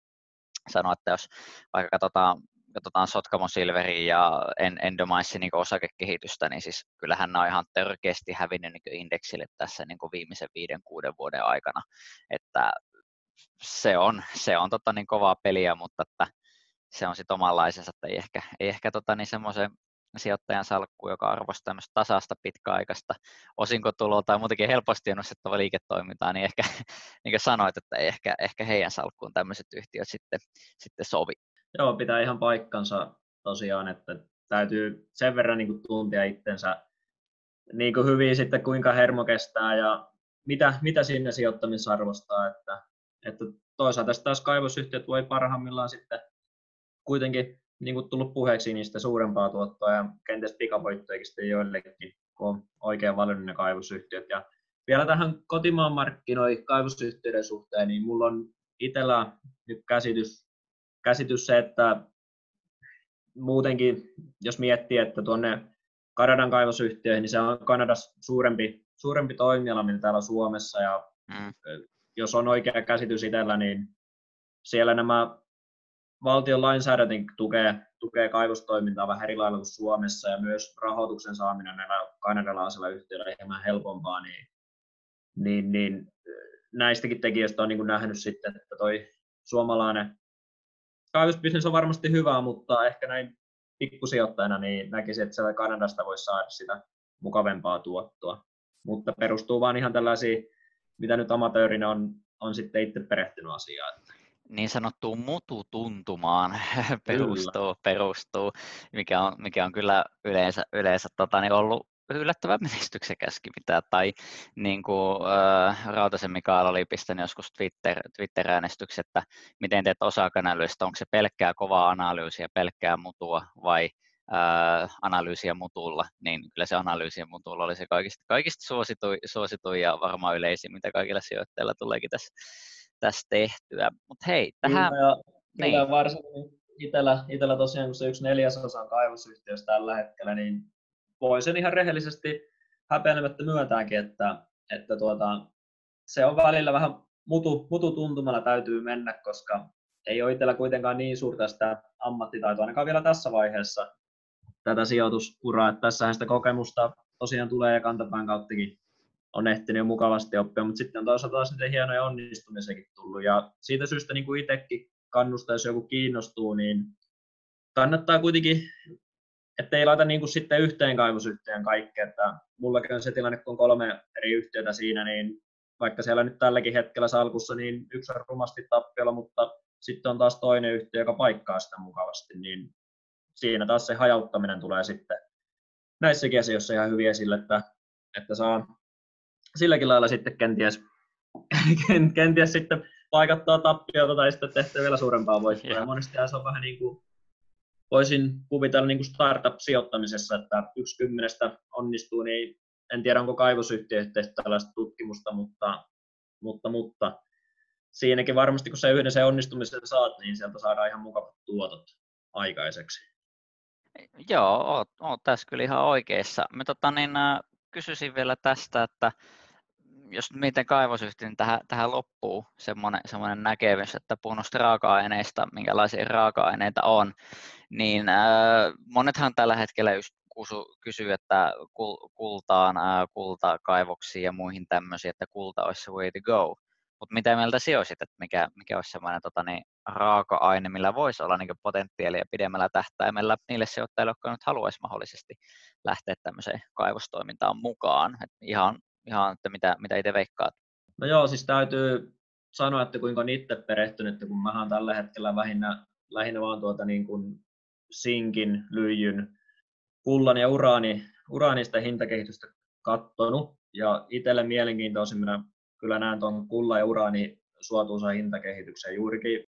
sanoa, 0.70 0.94
että 0.94 1.12
jos 1.12 1.28
vaikka 1.74 1.90
katsotaan, 1.90 2.42
katsotaan 2.74 3.08
Sotkamo 3.08 3.48
Silverin 3.48 4.06
ja 4.06 4.42
Endomaisin 4.82 5.40
niin 5.40 5.56
osakekehitystä, 5.56 6.50
niin 6.50 6.62
siis 6.62 6.86
kyllähän 6.98 7.32
ne 7.32 7.40
on 7.40 7.48
ihan 7.48 7.66
törkeästi 7.74 8.34
hävinnyt 8.34 8.74
niin 8.74 9.02
indeksille 9.02 9.46
tässä 9.58 9.86
niin 9.86 9.98
viimeisen 10.12 10.50
viiden, 10.56 10.80
kuuden 10.84 11.14
vuoden 11.20 11.44
aikana. 11.44 11.82
Että 12.30 12.72
se 13.62 13.98
on, 13.98 14.24
se 14.34 14.58
on 14.58 14.70
tota 14.70 14.94
niin 14.94 15.08
kovaa 15.08 15.36
peliä, 15.44 15.76
mutta 15.76 16.04
että 16.04 16.34
se 16.92 17.08
on 17.08 17.16
sitten 17.16 17.36
omanlaisensa, 17.36 17.92
että 17.96 18.08
ei 18.08 18.18
ehkä, 18.18 18.42
ei 18.60 18.70
ehkä 18.70 18.92
tota 18.92 19.16
niin 19.16 19.28
semmoisen 19.28 19.72
sijoittajan 20.18 20.66
salkku, 20.66 21.10
joka 21.10 21.30
arvostaa 21.30 21.62
tämmöistä 21.66 21.92
tasasta 21.94 22.36
pitkäaikaista 22.44 23.14
osinkotuloa 23.58 24.24
tai 24.24 24.40
muutenkin 24.40 24.70
helposti 24.70 25.10
ennustettava 25.10 25.58
liiketoimintaa, 25.58 26.34
niin 26.34 26.46
ehkä 26.46 26.62
niin 27.24 27.32
kuin 27.32 27.40
sanoit, 27.40 27.78
että 27.78 27.96
ei 27.98 28.08
ehkä, 28.08 28.36
ehkä 28.40 28.64
heidän 28.64 28.92
salkkuun 28.92 29.34
tämmöiset 29.34 29.66
yhtiöt 29.76 30.08
sitten, 30.08 30.40
sitten 30.78 31.06
sovi. 31.06 31.34
Joo, 31.78 31.94
pitää 31.94 32.22
ihan 32.22 32.40
paikkansa 32.40 33.14
tosiaan, 33.44 33.88
että 33.88 34.16
täytyy 34.50 35.08
sen 35.14 35.36
verran 35.36 35.58
niin 35.58 35.68
kuin 35.68 35.82
tuntea 35.88 36.24
itsensä 36.24 36.84
niin 37.74 37.94
kuin 37.94 38.06
hyvin 38.06 38.36
sitten, 38.36 38.64
kuinka 38.64 38.94
hermo 38.94 39.26
kestää 39.26 39.76
ja 39.76 40.12
mitä, 40.48 40.74
mitä 40.82 41.04
sinne 41.04 41.32
sijoittamisessa 41.32 41.94
arvostaa, 41.94 42.48
että, 42.48 42.84
että 43.26 43.46
toisaalta 43.78 44.12
taas 44.24 44.42
kaivosyhtiöt 44.42 45.08
voi 45.08 45.24
parhaimmillaan 45.24 45.90
sitten 45.90 46.20
kuitenkin 47.04 47.62
niin 47.80 47.96
kuin 47.96 48.10
tullut 48.10 48.34
puheeksi 48.34 48.74
niistä 48.74 49.00
suurempaa 49.00 49.50
tuottoa 49.50 49.94
ja 49.94 50.06
kenties 50.28 50.56
pikavoittojakin 50.60 51.26
sitten 51.26 51.50
joillekin, 51.50 52.14
kun 52.36 52.48
on 52.48 52.64
oikein 52.82 53.16
valinnut 53.16 53.46
ne 53.46 53.54
kaivosyhtiöt. 53.54 54.26
Ja 54.30 54.46
vielä 54.88 55.06
tähän 55.06 55.42
kotimaan 55.48 55.92
markkinoihin 55.92 56.66
kaivosyhtiöiden 56.66 57.44
suhteen, 57.44 57.88
niin 57.88 58.04
mulla 58.04 58.26
on 58.26 58.50
itsellä 58.80 59.32
nyt 59.68 59.80
käsitys, 59.88 60.48
käsitys 61.04 61.46
se, 61.46 61.58
että 61.58 62.02
muutenkin, 63.36 64.14
jos 64.42 64.60
miettii, 64.60 64.98
että 64.98 65.22
tuonne 65.22 65.62
Kanadan 66.14 66.52
kaivosyhtiöihin, 66.52 67.22
niin 67.22 67.30
se 67.30 67.40
on 67.40 67.60
Kanadassa 67.60 68.20
suurempi, 68.22 68.86
suurempi 68.96 69.34
toimiala, 69.34 69.84
mitä 69.84 70.00
täällä 70.00 70.22
Suomessa, 70.22 70.82
ja 70.82 71.10
mm. 71.28 71.54
jos 72.18 72.36
on 72.36 72.48
oikea 72.48 72.82
käsitys 72.82 73.24
itsellä, 73.24 73.58
niin 73.58 73.88
siellä 74.64 74.94
nämä 74.94 75.38
valtion 76.24 76.62
lainsäädäntö 76.62 77.16
tukee, 77.38 77.80
tukee 78.00 78.30
kaivostoimintaa 78.30 79.08
vähän 79.08 79.24
eri 79.24 79.36
lailla 79.36 79.58
kuin 79.58 79.66
Suomessa 79.66 80.30
ja 80.30 80.42
myös 80.42 80.76
rahoituksen 80.82 81.36
saaminen 81.36 81.78
näillä 81.78 81.96
kanadalaisilla 82.20 82.90
yhtiöillä 82.90 83.36
hieman 83.40 83.64
helpompaa, 83.64 84.22
niin, 84.22 84.48
niin, 85.36 85.72
niin 85.72 86.12
näistäkin 86.74 87.22
tekijöistä 87.22 87.64
on 87.64 87.70
niin 87.70 87.78
kuin 87.78 87.88
nähnyt 87.88 88.20
sitten, 88.20 88.56
että 88.56 88.76
toi 88.78 89.14
suomalainen 89.44 90.18
kaivosbisnes 91.14 91.66
on 91.66 91.72
varmasti 91.72 92.12
hyvä, 92.12 92.42
mutta 92.42 92.88
ehkä 92.88 93.08
näin 93.08 93.38
pikkusijoittajana 93.80 94.58
niin 94.58 94.92
näkisin, 94.92 95.24
että 95.24 95.36
siellä 95.36 95.54
Kanadasta 95.54 96.06
voisi 96.06 96.24
saada 96.24 96.50
sitä 96.50 96.82
mukavempaa 97.20 97.80
tuottoa. 97.80 98.46
Mutta 98.86 99.14
perustuu 99.20 99.60
vaan 99.60 99.78
ihan 99.78 99.94
tällaisiin, 99.94 100.48
mitä 100.98 101.18
nyt 101.18 101.32
amatöörinä 101.32 101.90
on, 101.90 102.10
on 102.40 102.56
sitten 102.56 102.82
itse 102.82 103.00
perehtynyt 103.00 103.52
asiaan. 103.52 104.02
Niin 104.50 104.70
sanottuun 104.70 105.20
mututuntumaan 105.20 106.60
perustuu, 107.08 107.76
perustuu 107.84 108.52
mikä, 108.94 109.22
on, 109.22 109.36
mikä 109.38 109.66
on 109.66 109.72
kyllä 109.72 110.06
yleensä, 110.26 110.64
yleensä 110.74 111.10
tota, 111.16 111.42
niin 111.42 111.54
ollut 111.54 111.88
yllättävän 112.10 112.60
menestyksekäskin 112.62 113.54
mitä, 113.60 113.82
tai 113.90 114.14
niin 114.56 114.84
kuin 114.84 115.18
äh, 115.32 115.88
Rautasen 115.88 116.32
Mikael 116.32 116.66
oli 116.66 116.86
pistänyt 116.86 117.24
joskus 117.24 117.52
Twitter, 117.58 118.00
Twitter-äänestyksen, 118.18 119.04
että 119.08 119.24
miten 119.62 119.84
teet 119.84 119.98
osakanalyystä, 120.02 120.86
onko 120.86 120.96
se 120.96 121.06
pelkkää 121.12 121.54
kovaa 121.54 121.90
analyysiä, 121.90 122.48
pelkkää 122.54 122.98
mutua 122.98 123.46
vai 123.64 123.90
äh, 124.34 124.96
analyysiä 125.02 125.54
mutulla, 125.54 126.06
niin 126.24 126.42
kyllä 126.56 126.66
se 126.66 126.76
analyysiä 126.76 127.26
mutulla 127.26 127.64
oli 127.64 127.76
se 127.76 127.86
kaikista, 127.90 128.24
kaikista 128.28 128.66
suosituin, 128.68 129.20
suosituin 129.26 129.82
ja 129.82 129.98
varmaan 130.02 130.38
yleisin, 130.38 130.74
mitä 130.74 130.92
kaikilla 130.92 131.22
sijoittajilla 131.22 131.74
tuleekin 131.80 132.10
tässä, 132.10 132.34
tässä 133.00 133.28
tehtyä. 133.30 133.90
Mutta 134.10 134.26
hei, 134.28 134.52
tähän... 134.62 134.94
Kyllä, 134.94 135.16
niin. 135.58 135.72
kyllä 135.72 135.90
varsinkin 135.90 136.60
itsellä, 136.80 137.26
itsellä 137.30 137.58
tosiaan, 137.58 137.88
kun 137.88 137.96
se 137.96 138.08
yksi 138.08 138.24
neljäsosa 138.24 138.82
on 138.82 138.90
kaivosyhtiössä 138.90 139.66
tällä 139.66 139.96
hetkellä, 139.96 140.36
niin 140.36 140.62
voi 141.22 141.42
sen 141.42 141.58
ihan 141.58 141.74
rehellisesti 141.74 142.42
häpeilemättä 142.90 143.44
myöntääkin, 143.44 144.00
että, 144.00 144.46
että 144.76 144.98
tuota, 144.98 145.46
se 146.06 146.26
on 146.26 146.36
välillä 146.36 146.74
vähän 146.74 146.96
mutu, 147.26 147.68
mutu 147.72 147.92
tuntumalla 147.92 148.42
täytyy 148.42 148.82
mennä, 148.82 149.14
koska 149.24 149.70
ei 150.08 150.22
ole 150.22 150.32
itsellä 150.32 150.54
kuitenkaan 150.54 150.98
niin 150.98 151.18
suurta 151.18 151.48
sitä 151.48 151.84
ammattitaitoa 152.00 152.64
ainakaan 152.64 152.86
vielä 152.86 153.02
tässä 153.02 153.32
vaiheessa 153.32 153.92
tätä 154.64 154.86
sijoitusuraa. 154.86 155.70
Että 155.70 155.82
tässähän 155.82 156.14
sitä 156.14 156.26
kokemusta 156.26 156.92
tosiaan 157.20 157.50
tulee 157.50 157.74
ja 157.74 157.82
kantapään 157.82 158.28
kauttakin 158.28 158.80
on 159.34 159.48
ehtinyt 159.48 159.80
jo 159.80 159.84
mukavasti 159.84 160.38
oppia, 160.38 160.64
mutta 160.64 160.78
sitten 160.78 161.00
on 161.00 161.06
toisaalta 161.06 161.36
taas 161.38 161.52
niitä 161.52 161.70
hienoja 161.70 162.04
onnistumisiakin 162.04 162.86
tullut. 162.96 163.24
Ja 163.24 163.52
siitä 163.62 163.86
syystä 163.86 164.14
niin 164.14 164.26
kuin 164.26 164.42
itsekin 164.42 164.92
kannustaa, 165.10 165.54
jos 165.54 165.66
joku 165.66 165.82
kiinnostuu, 165.82 166.54
niin 166.54 166.86
kannattaa 167.76 168.20
kuitenkin 168.20 168.64
että 169.60 169.78
ei 169.78 169.86
laita 169.86 170.06
niin 170.06 170.20
kuin 170.20 170.30
sitten 170.30 170.62
yhteen 170.62 170.98
kaivosyhtiön 170.98 171.64
kaikkea. 171.64 172.06
Että 172.06 172.34
mullakin 172.60 172.96
on 172.96 173.02
se 173.02 173.12
tilanne, 173.12 173.38
kun 173.38 173.52
on 173.52 173.58
kolme 173.58 174.02
eri 174.18 174.32
yhtiötä 174.34 174.74
siinä, 174.74 175.04
niin 175.04 175.42
vaikka 175.80 176.02
siellä 176.02 176.24
nyt 176.24 176.40
tälläkin 176.40 176.74
hetkellä 176.74 177.08
salkussa, 177.08 177.56
niin 177.56 177.88
yksi 177.94 178.12
on 178.12 178.22
rumasti 178.30 178.68
tappiolla, 178.70 179.12
mutta 179.12 179.52
sitten 179.80 180.10
on 180.10 180.18
taas 180.18 180.40
toinen 180.40 180.74
yhtiö, 180.74 181.02
joka 181.02 181.14
paikkaa 181.14 181.60
sitä 181.60 181.76
mukavasti, 181.80 182.38
niin 182.38 182.70
siinä 183.36 183.66
taas 183.66 183.88
se 183.88 183.94
hajauttaminen 183.94 184.60
tulee 184.60 184.84
sitten 184.84 185.18
näissäkin 186.02 186.40
asioissa 186.40 186.74
ihan 186.74 186.92
hyvin 186.92 187.10
esille, 187.10 187.36
että, 187.36 187.62
että 188.18 188.36
saa 188.36 188.77
silläkin 189.56 189.88
lailla 189.88 190.08
sitten 190.08 190.38
kenties, 190.38 190.82
kenties 192.16 192.52
sitten 192.52 192.84
paikattaa 193.12 193.60
tappiota 193.60 194.16
tai 194.16 194.32
sitten 194.32 194.54
tehtyä 194.54 194.82
vielä 194.82 194.98
suurempaa 194.98 195.42
voittoa. 195.42 195.72
Ja 195.72 195.86
monesti 195.86 196.18
se 196.30 196.36
on 196.36 196.44
vähän 196.44 196.62
niin 196.62 196.80
kuin 196.80 197.04
voisin 197.92 198.34
kuvitella 198.50 198.88
niin 198.88 198.98
kuin 198.98 199.06
startup-sijoittamisessa, 199.06 200.36
että 200.36 200.72
yksi 200.76 200.98
kymmenestä 200.98 201.60
onnistuu, 201.72 202.24
niin 202.24 202.60
en 202.94 203.04
tiedä 203.04 203.20
onko 203.20 203.36
kaivosyhtiö 203.36 204.06
tehty 204.14 204.34
tällaista 204.44 204.72
tutkimusta, 204.76 205.32
mutta, 205.32 205.86
mutta, 206.42 206.70
mutta 206.70 207.22
siinäkin 207.92 208.36
varmasti 208.36 208.70
kun 208.70 208.78
se 208.78 208.92
yhden 208.92 209.12
se 209.12 209.24
onnistumisen 209.24 209.82
saat, 209.84 210.20
niin 210.20 210.38
sieltä 210.38 210.60
saadaan 210.60 210.88
ihan 210.88 211.02
mukavat 211.02 211.36
tuotot 211.46 211.86
aikaiseksi. 212.34 213.00
Joo, 214.30 214.58
oot, 214.58 214.90
oot 215.02 215.20
tässä 215.24 215.48
kyllä 215.50 215.64
ihan 215.64 215.84
oikeassa. 215.84 216.46
Mä 216.54 216.64
tota, 216.64 216.92
niin, 216.92 217.16
äh, 217.16 217.40
kysyisin 217.72 218.16
vielä 218.16 218.36
tästä, 218.36 218.84
että 218.84 219.12
jos 220.10 220.34
miten 220.34 220.66
kaivosyhtiö, 220.66 221.28
niin 221.28 221.38
tähän, 221.38 221.60
tähän 221.68 221.92
loppuu 221.92 222.46
semmoinen, 222.58 223.02
semmoinen 223.06 223.44
näkemys, 223.44 223.96
että 223.96 224.18
puhun 224.22 224.42
raaka-aineista, 224.54 225.48
minkälaisia 225.54 226.06
raaka-aineita 226.06 226.82
on, 226.84 227.14
niin 227.70 228.10
äh, 228.10 228.74
monethan 228.86 229.36
tällä 229.36 229.56
hetkellä 229.56 229.94
just 229.94 230.14
kysyy, 230.82 231.12
että 231.12 231.54
kultaan, 232.16 232.78
äh, 232.78 233.08
kultakaivoksiin 233.14 234.24
ja 234.24 234.32
muihin 234.32 234.66
tämmöisiin, 234.70 235.10
että 235.10 235.26
kulta 235.30 235.64
olisi 235.64 235.84
se 235.84 235.92
way 235.92 236.12
to 236.12 236.22
go. 236.22 236.56
Mutta 237.00 237.14
mitä 237.14 237.36
mieltä 237.36 237.60
sijoisit, 237.60 238.02
että 238.02 238.16
mikä, 238.20 238.48
mikä 238.56 238.76
olisi 238.76 238.92
semmoinen 238.92 239.22
tota, 239.22 239.44
niin, 239.44 239.64
raaka-aine, 239.90 240.70
millä 240.70 240.96
voisi 240.96 241.24
olla 241.24 241.38
niin 241.38 241.50
potentiaalia 241.64 242.26
pidemmällä 242.32 242.68
tähtäimellä 242.74 243.38
niille 243.50 243.66
sijoittajille, 243.66 244.10
jotka 244.10 244.32
nyt 244.32 244.44
haluaisi 244.46 244.80
mahdollisesti 244.82 245.34
lähteä 245.86 246.16
tämmöiseen 246.24 246.62
kaivostoimintaan 246.74 247.58
mukaan. 247.58 248.18
Et 248.24 248.30
ihan 248.42 248.80
ihan, 249.08 249.34
että 249.34 249.50
mitä, 249.50 249.76
mitä 249.80 249.98
itse 249.98 250.14
veikkaat? 250.14 250.54
No 251.02 251.08
joo, 251.08 251.28
siis 251.28 251.46
täytyy 251.46 252.14
sanoa, 252.54 252.82
että 252.82 253.00
kuinka 253.00 253.22
on 253.22 253.30
itse 253.30 253.56
perehtynyt, 253.56 254.20
kun 254.28 254.44
mä 254.44 254.68
tällä 254.70 254.94
hetkellä 254.94 255.36
lähinnä, 255.36 255.86
lähinnä 256.10 256.42
vaan 256.42 256.60
tuota 256.60 256.86
niin 256.86 257.06
kuin 257.06 257.40
sinkin, 257.92 258.64
lyijyn, 258.72 259.38
kullan 260.04 260.38
ja 260.38 260.48
uraani, 260.48 261.06
uraanista 261.30 261.80
hintakehitystä 261.80 262.48
katsonut. 262.82 263.58
Ja 263.74 264.06
itselle 264.10 264.44
mielenkiintoisimmina 264.44 265.44
kyllä 265.78 266.00
näen 266.00 266.20
tuon 266.20 266.48
kullan 266.48 266.80
ja 266.80 266.86
uraani 266.86 267.40
suotuisa 267.60 268.08
hintakehityksen 268.08 268.96
juurikin 268.96 269.44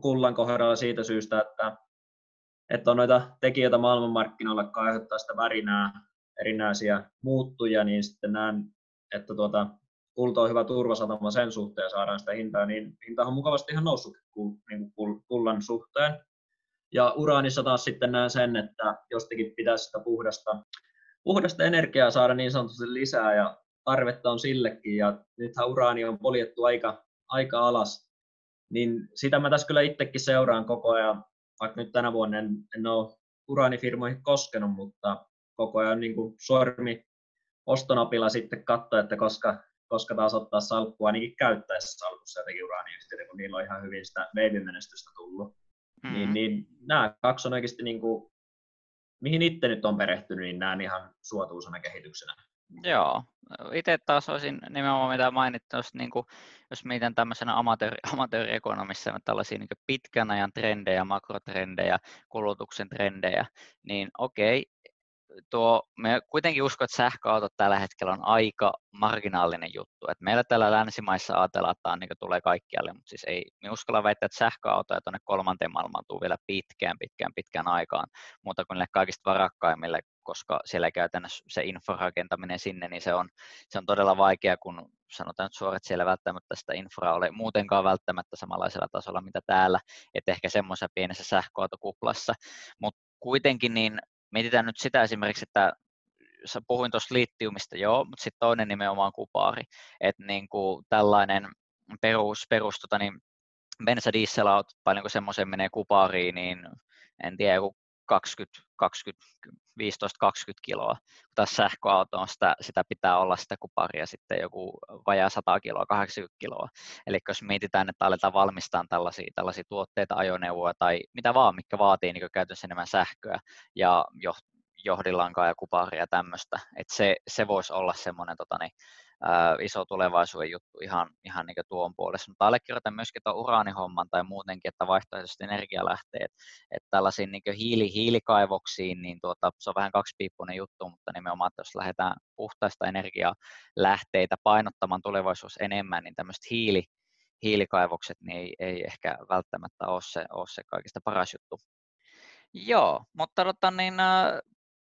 kullan 0.00 0.34
kohdalla 0.34 0.76
siitä 0.76 1.02
syystä, 1.02 1.40
että, 1.40 1.76
että 2.70 2.90
on 2.90 2.96
noita 2.96 3.30
tekijöitä 3.40 3.78
maailmanmarkkinoilla, 3.78 4.62
jotka 4.62 4.80
aiheuttaa 4.80 5.18
sitä 5.18 5.36
värinää, 5.36 5.92
erinäisiä 6.40 7.10
muuttuja, 7.22 7.84
niin 7.84 8.04
sitten 8.04 8.32
näen 8.32 8.64
että 9.14 9.34
tuota, 9.34 9.66
kulta 10.14 10.40
on 10.40 10.48
hyvä 10.50 10.64
turvasatama 10.64 11.30
sen 11.30 11.52
suhteen 11.52 11.84
ja 11.84 11.88
saadaan 11.88 12.18
sitä 12.18 12.32
hintaa, 12.32 12.66
niin 12.66 12.98
hinta 13.08 13.22
on 13.22 13.32
mukavasti 13.32 13.72
ihan 13.72 13.84
noussut 13.84 14.16
niin 14.70 14.92
kuin 14.92 15.22
kullan 15.28 15.62
suhteen. 15.62 16.14
Ja 16.94 17.12
uraanissa 17.16 17.62
taas 17.62 17.84
sitten 17.84 18.12
näen 18.12 18.30
sen, 18.30 18.56
että 18.56 18.96
jostakin 19.10 19.52
pitäisi 19.56 19.84
sitä 19.84 20.00
puhdasta, 20.00 20.62
puhdasta 21.24 21.64
energiaa 21.64 22.10
saada 22.10 22.34
niin 22.34 22.50
sanotusti 22.50 22.94
lisää 22.94 23.34
ja 23.34 23.56
tarvetta 23.90 24.30
on 24.30 24.38
sillekin. 24.38 24.96
Ja 24.96 25.24
nythän 25.38 25.68
uraani 25.68 26.04
on 26.04 26.18
poljettu 26.18 26.64
aika, 26.64 27.04
aika 27.28 27.58
alas, 27.68 28.08
niin 28.70 29.08
sitä 29.14 29.38
mä 29.38 29.50
tässä 29.50 29.66
kyllä 29.66 29.80
itsekin 29.80 30.20
seuraan 30.20 30.64
koko 30.64 30.90
ajan 30.90 31.24
vaikka 31.60 31.82
nyt 31.82 31.92
tänä 31.92 32.12
vuonna 32.12 32.38
en, 32.38 32.48
en 32.76 32.86
ole 32.86 33.16
uraanifirmoihin 33.48 34.22
koskenut, 34.22 34.70
mutta 34.70 35.26
koko 35.56 35.78
ajan 35.78 36.00
niin 36.00 36.14
kuin 36.14 36.34
sormi 36.38 37.04
ostonapilla 37.66 38.28
sitten 38.28 38.64
katsoa, 38.64 39.00
että 39.00 39.16
koska, 39.16 39.62
koska 39.88 40.14
taas 40.14 40.34
ottaa 40.34 40.60
salkkua 40.60 41.08
ainakin 41.08 41.36
käyttäessä 41.36 41.98
salkussa 41.98 42.40
jotenkin 42.40 42.64
uraaniyhtiöitä, 42.64 43.28
kun 43.28 43.36
niillä 43.36 43.56
on 43.56 43.64
ihan 43.64 43.82
hyvin 43.82 44.06
sitä 44.06 44.28
veivimenestystä 44.34 45.10
tullut. 45.16 45.54
Mm. 46.02 46.12
Niin, 46.12 46.34
niin 46.34 46.66
nämä 46.80 47.14
kaksi 47.22 47.48
on 47.48 47.54
oikeasti, 47.54 47.82
niin 47.82 48.00
kuin, 48.00 48.32
mihin 49.22 49.42
itse 49.42 49.68
nyt 49.68 49.84
on 49.84 49.98
perehtynyt, 49.98 50.44
niin 50.44 50.58
näen 50.58 50.80
ihan 50.80 51.14
suotuisena 51.22 51.80
kehityksenä. 51.80 52.47
Joo, 52.84 53.22
itse 53.72 53.98
taas 54.06 54.28
olisin 54.28 54.58
nimenomaan 54.70 55.10
mitä 55.10 55.30
mainittu, 55.30 55.76
jos, 55.76 55.94
niin 55.94 56.10
kuin, 56.10 56.26
jos 56.70 56.84
mietin 56.84 57.14
tämmöisenä 57.14 57.58
amatööri, 57.58 57.96
amatööriekonomissa 58.14 59.20
tällaisia 59.24 59.58
niin 59.58 59.68
pitkän 59.86 60.30
ajan 60.30 60.52
trendejä, 60.54 61.04
makrotrendejä, 61.04 61.98
kulutuksen 62.28 62.88
trendejä, 62.88 63.46
niin 63.82 64.08
okei, 64.18 64.66
tuo, 65.50 65.82
me 65.98 66.20
kuitenkin 66.30 66.62
uskon, 66.62 66.84
että 66.84 66.96
sähköautot 66.96 67.52
tällä 67.56 67.78
hetkellä 67.78 68.12
on 68.12 68.24
aika 68.24 68.72
marginaalinen 68.92 69.70
juttu. 69.74 70.06
Et 70.10 70.20
meillä 70.20 70.44
täällä 70.44 70.70
länsimaissa 70.70 71.40
ajatellaan, 71.40 71.74
että 71.78 71.96
niin 71.96 72.18
tulee 72.20 72.40
kaikkialle, 72.40 72.92
mutta 72.92 73.08
siis 73.08 73.24
ei, 73.24 73.44
me 73.62 73.70
uskalla 73.70 74.02
väittää, 74.02 74.26
että 74.26 74.38
sähköautoja 74.38 75.00
tuonne 75.00 75.18
kolmanteen 75.24 75.72
maailmaan 75.72 76.04
tuu 76.08 76.20
vielä 76.20 76.36
pitkään, 76.46 76.96
pitkään, 76.98 77.32
pitkään 77.34 77.68
aikaan, 77.68 78.06
mutta 78.44 78.64
kuin 78.64 78.74
niille 78.74 78.86
kaikista 78.92 79.30
varakkaimmille, 79.30 80.00
koska 80.28 80.60
siellä 80.64 80.90
käytännössä 80.90 81.44
se 81.48 81.64
infrarakentaminen 81.64 82.58
sinne, 82.58 82.88
niin 82.88 83.02
se 83.02 83.14
on, 83.14 83.28
se 83.68 83.78
on 83.78 83.86
todella 83.86 84.16
vaikea, 84.16 84.56
kun 84.56 84.92
sanotaan 85.10 85.44
nyt 85.44 85.54
suorat 85.54 85.84
siellä 85.84 86.06
välttämättä 86.06 86.54
sitä 86.56 86.72
infraa 86.74 87.14
ole 87.14 87.30
muutenkaan 87.30 87.84
välttämättä 87.84 88.36
samanlaisella 88.36 88.88
tasolla, 88.92 89.20
mitä 89.20 89.40
täällä, 89.46 89.80
että 90.14 90.32
ehkä 90.32 90.48
semmoisessa 90.48 90.86
pienessä 90.94 91.24
sähköautokuplassa, 91.24 92.34
mutta 92.80 93.00
kuitenkin 93.20 93.74
niin 93.74 93.98
mietitään 94.30 94.66
nyt 94.66 94.76
sitä 94.78 95.02
esimerkiksi, 95.02 95.44
että 95.48 95.72
puhuin 96.66 96.90
tuosta 96.90 97.14
litiumista, 97.14 97.76
joo, 97.76 98.04
mutta 98.04 98.22
sitten 98.22 98.40
toinen 98.40 98.68
nimenomaan 98.68 99.12
kupaari, 99.12 99.62
että 100.00 100.24
niin 100.24 100.48
kuin 100.48 100.84
tällainen 100.88 101.48
perus, 102.00 102.46
perus 102.50 102.80
tota 102.80 102.98
niin, 102.98 103.12
bensa 103.84 104.12
dieselautot, 104.12 104.78
semmoisen 105.06 105.48
menee 105.48 105.68
kupariin, 105.72 106.34
niin 106.34 106.58
en 107.24 107.36
tiedä, 107.36 107.54
joku 107.54 107.76
20, 108.08 108.60
20, 108.76 109.26
15-20 109.80 109.84
kiloa. 110.62 110.96
Taas 111.34 111.50
sähköauto 111.50 112.18
on 112.18 112.28
sitä, 112.28 112.54
sitä, 112.60 112.82
pitää 112.88 113.18
olla 113.18 113.36
sitä 113.36 113.56
kuparia 113.60 114.06
sitten 114.06 114.38
joku 114.40 114.78
vajaa 115.06 115.28
100 115.28 115.60
kiloa, 115.60 115.86
80 115.86 116.36
kiloa. 116.38 116.68
Eli 117.06 117.18
jos 117.28 117.42
mietitään, 117.42 117.88
että 117.88 118.06
aletaan 118.06 118.32
valmistaa 118.32 118.84
tällaisia, 118.88 119.30
tällaisia 119.34 119.64
tuotteita, 119.68 120.14
ajoneuvoja 120.14 120.74
tai 120.78 121.00
mitä 121.14 121.34
vaan, 121.34 121.54
mikä 121.54 121.78
vaatii 121.78 122.12
niin 122.12 122.28
käytännössä 122.32 122.66
enemmän 122.66 122.86
sähköä 122.86 123.38
ja 123.76 124.04
jo, 124.14 124.32
johdillankaa 124.84 125.46
ja 125.46 125.54
kuparia 125.54 126.00
ja 126.00 126.06
tämmöistä, 126.10 126.58
että 126.76 126.94
se, 126.94 127.16
se 127.28 127.46
voisi 127.46 127.72
olla 127.72 127.94
semmoinen 127.94 128.36
tota, 128.36 128.56
niin, 128.60 128.70
iso 129.60 129.84
tulevaisuuden 129.84 130.50
juttu 130.50 130.78
ihan, 130.82 131.10
ihan 131.24 131.46
niin 131.46 131.56
tuon 131.68 131.92
puolesta. 131.96 132.30
Mutta 132.30 132.46
allekirjoitan 132.46 132.94
myöskin 132.94 133.22
tuon 133.24 133.36
uraanihomman 133.36 134.06
tai 134.10 134.24
muutenkin, 134.24 134.68
että 134.68 134.86
vaihtoehtoiset 134.86 135.40
energialähteet, 135.40 136.32
että 136.70 136.88
tällaisiin 136.90 137.32
niin 137.32 137.42
hiili, 137.58 137.94
hiilikaivoksiin, 137.94 139.02
niin 139.02 139.18
tuota, 139.22 139.50
se 139.58 139.70
on 139.70 139.74
vähän 139.76 139.92
kaksipiippunen 139.92 140.56
juttu, 140.56 140.88
mutta 140.88 141.12
nimenomaan, 141.14 141.48
että 141.48 141.60
jos 141.60 141.74
lähdetään 141.74 142.16
puhtaista 142.36 142.86
energialähteitä 142.86 144.36
painottamaan 144.42 145.02
tulevaisuus 145.02 145.56
enemmän, 145.60 146.04
niin 146.04 146.14
tämmöiset 146.14 146.50
hiili, 146.50 146.84
hiilikaivokset 147.42 148.16
niin 148.20 148.38
ei, 148.38 148.54
ei 148.58 148.84
ehkä 148.84 149.18
välttämättä 149.28 149.86
ole 149.86 150.00
se, 150.02 150.24
ole 150.32 150.46
se 150.48 150.62
kaikista 150.66 151.00
paras 151.04 151.34
juttu. 151.34 151.58
Joo, 152.52 153.04
mutta 153.12 153.44
tota, 153.44 153.70
niin, 153.70 153.94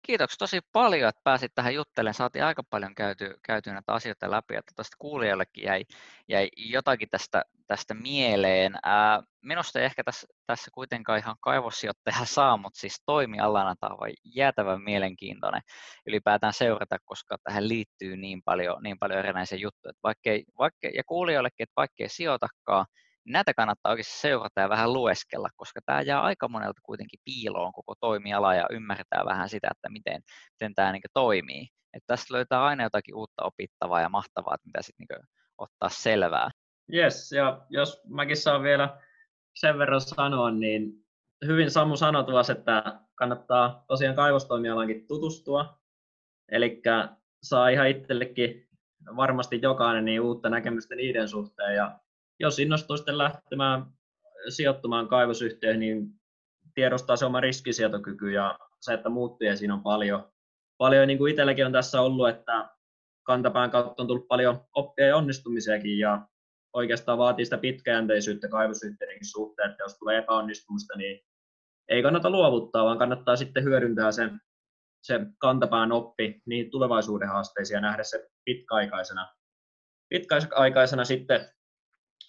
kiitoksia 0.03 0.37
tosi 0.39 0.61
paljon, 0.73 1.09
että 1.09 1.21
pääsit 1.25 1.53
tähän 1.55 1.75
juttelemaan. 1.75 2.15
Saatiin 2.15 2.45
aika 2.45 2.63
paljon 2.71 2.95
käyty, 2.95 3.35
käyty 3.43 3.71
näitä 3.71 3.93
asioita 3.93 4.31
läpi, 4.31 4.57
että 4.57 4.73
tästä 4.77 4.97
kuulijallekin 4.99 5.65
jäi, 5.65 5.85
jäi 6.29 6.49
jotakin 6.57 7.09
tästä, 7.11 7.45
tästä 7.67 7.95
mieleen. 7.95 8.73
Ää, 8.83 9.23
minusta 9.43 9.79
ei 9.79 9.85
ehkä 9.85 10.05
tässä, 10.05 10.27
tässä 10.47 10.71
kuitenkaan 10.75 11.19
ihan 11.19 11.37
kaivossijoittaja 11.41 12.25
saa, 12.37 12.57
mutta 12.57 12.81
siis 12.81 13.03
toimialana 13.07 13.75
tämä 13.81 13.95
on 13.95 14.11
jäätävän 14.25 14.83
mielenkiintoinen 14.83 15.63
ylipäätään 16.07 16.53
seurata, 16.53 16.97
koska 17.05 17.37
tähän 17.45 17.69
liittyy 17.69 18.17
niin 18.17 18.43
paljon, 18.45 18.83
niin 18.83 18.99
paljon 18.99 19.19
erinäisiä 19.19 19.59
juttuja. 19.59 19.91
Että 19.91 20.01
vaikkei, 20.03 20.45
vaikkei, 20.59 20.93
ja 20.95 21.03
kuulijoillekin, 21.07 21.65
että 21.65 21.75
vaikkei 21.77 22.09
sijoitakaan, 22.09 22.87
näitä 23.27 23.55
kannattaa 23.55 23.91
oikeasti 23.91 24.21
seurata 24.21 24.61
ja 24.61 24.69
vähän 24.69 24.93
lueskella, 24.93 25.49
koska 25.57 25.81
tämä 25.87 26.03
jää 26.03 26.21
aika 26.21 26.49
monelta 26.49 26.81
kuitenkin 26.83 27.21
piiloon 27.25 27.73
koko 27.73 27.95
toimiala 28.01 28.55
ja 28.55 28.67
ymmärtää 28.71 29.25
vähän 29.25 29.49
sitä, 29.49 29.69
että 29.71 29.89
miten, 29.89 30.23
miten 30.61 30.75
tämä 30.75 30.93
niin 30.93 31.03
toimii. 31.15 31.69
Että 31.93 32.07
tästä 32.07 32.35
löytää 32.35 32.65
aina 32.65 32.83
jotakin 32.83 33.15
uutta 33.15 33.45
opittavaa 33.45 34.01
ja 34.01 34.09
mahtavaa, 34.09 34.55
että 34.55 34.67
mitä 34.67 34.83
sitten 34.83 35.07
niin 35.11 35.29
ottaa 35.59 35.89
selvää. 35.89 36.51
Yes, 36.95 37.33
ja 37.33 37.67
jos 37.69 38.03
mäkin 38.09 38.37
saan 38.37 38.63
vielä 38.63 38.99
sen 39.55 39.79
verran 39.79 40.01
sanoa, 40.01 40.51
niin 40.51 40.93
hyvin 41.47 41.71
Samu 41.71 41.97
sanoi 41.97 42.25
tuossa, 42.25 42.53
että 42.53 43.01
kannattaa 43.15 43.85
tosiaan 43.89 44.17
kaivostoimialankin 44.17 45.07
tutustua. 45.07 45.81
Eli 46.53 46.83
saa 47.43 47.69
ihan 47.69 47.89
itsellekin 47.89 48.69
varmasti 49.17 49.59
jokainen 49.63 50.05
niin 50.05 50.21
uutta 50.21 50.49
näkemystä 50.49 50.95
niiden 50.95 51.29
suhteen 51.29 51.77
ja 51.77 51.99
jos 52.41 52.59
innostuu 52.59 52.97
sitten 52.97 53.19
lähtemään 53.19 53.87
sijoittumaan 54.49 55.09
kaivosyhtiöihin, 55.09 55.81
niin 55.81 56.09
tiedostaa 56.75 57.17
se 57.17 57.25
oma 57.25 57.41
riskisietokyky 57.41 58.31
ja 58.31 58.59
se, 58.81 58.95
että 58.95 59.09
muuttuja 59.09 59.57
siinä 59.57 59.75
on 59.75 59.83
paljon. 59.83 60.33
Paljon 60.79 61.09
niin 61.09 61.19
kuin 61.19 61.31
itselläkin 61.31 61.67
on 61.67 61.73
tässä 61.73 62.01
ollut, 62.01 62.29
että 62.29 62.69
kantapään 63.23 63.71
kautta 63.71 64.03
on 64.03 64.07
tullut 64.07 64.29
paljon 64.29 64.61
oppia 64.75 65.07
ja 65.07 65.17
onnistumisiakin 65.17 65.99
ja 65.99 66.27
oikeastaan 66.73 67.19
vaatii 67.19 67.45
sitä 67.45 67.59
pitkäjänteisyyttä 67.59 68.49
kaivosyhtiöidenkin 68.49 69.29
suhteen, 69.29 69.71
että 69.71 69.83
jos 69.83 69.99
tulee 69.99 70.19
epäonnistumista, 70.19 70.97
niin 70.97 71.21
ei 71.89 72.03
kannata 72.03 72.31
luovuttaa, 72.31 72.85
vaan 72.85 72.99
kannattaa 72.99 73.37
sitten 73.37 73.65
hyödyntää 73.65 74.13
sen, 74.13 74.41
se 75.03 75.21
kantapään 75.39 75.93
oppi 75.93 76.43
niin 76.47 76.71
tulevaisuuden 76.71 77.29
haasteisiin 77.29 77.75
ja 77.75 77.81
nähdä 77.81 78.03
se 78.05 78.29
pitkäaikaisena, 78.45 79.29
pitkäaikaisena 80.09 81.05
sitten 81.05 81.49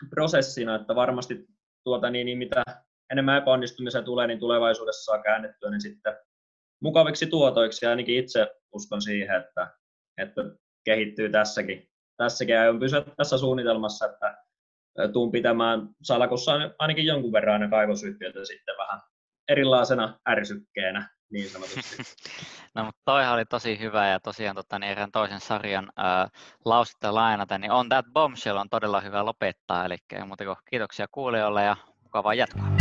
prosessina, 0.10 0.76
että 0.76 0.96
varmasti 0.96 1.48
tuota, 1.84 2.10
niin, 2.10 2.26
niin 2.26 2.38
mitä 2.38 2.64
enemmän 3.12 3.38
epäonnistumisia 3.38 4.02
tulee, 4.02 4.28
niin 4.28 4.40
tulevaisuudessa 4.40 5.04
saa 5.04 5.24
käännettyä 5.24 5.70
niin 5.70 5.82
sitten 5.82 6.18
mukaviksi 6.82 7.28
tuotoiksi. 7.28 7.86
Ja 7.86 7.90
ainakin 7.90 8.18
itse 8.18 8.56
uskon 8.74 9.02
siihen, 9.02 9.36
että, 9.42 9.74
että 10.18 10.42
kehittyy 10.86 11.30
tässäkin. 11.30 11.90
Tässäkin 12.18 12.56
ja 12.56 12.70
on 12.70 12.80
pysyä 12.80 13.04
tässä 13.18 13.38
suunnitelmassa, 13.38 14.06
että 14.06 14.38
tuun 15.14 15.32
pitämään 15.32 15.90
salakussa 16.04 16.52
ainakin 16.80 17.06
jonkun 17.06 17.32
verran 17.32 17.54
aina 17.54 17.70
kaivosyhtiötä 17.70 18.46
sitten 18.46 18.78
vähän 18.78 19.02
erilaisena 19.50 20.20
ärsykkeenä 20.30 21.10
niin 21.32 21.50
sanotusti. 21.50 21.98
no 22.76 22.84
mutta 22.84 23.02
toihan 23.06 23.34
oli 23.34 23.46
tosi 23.46 23.80
hyvä 23.80 24.08
ja 24.08 24.20
tosiaan 24.20 24.56
tota, 24.56 24.80
niin 24.80 24.91
erään 24.91 25.12
toisen 25.12 25.39
sarjan 25.39 25.91
ää, 25.96 26.28
lausetta 26.65 27.15
lainata, 27.15 27.58
niin 27.58 27.72
on 27.72 27.89
that 27.89 28.06
bombshell 28.13 28.58
on 28.58 28.70
todella 28.70 29.02
hyvä 29.02 29.26
lopettaa, 29.26 29.86
eli 29.86 29.98
muuta 30.26 30.44
kiitoksia 30.70 31.08
kuulijoille 31.12 31.63
ja 31.63 31.78
mukavaa 32.04 32.34
jatkoa. 32.34 32.81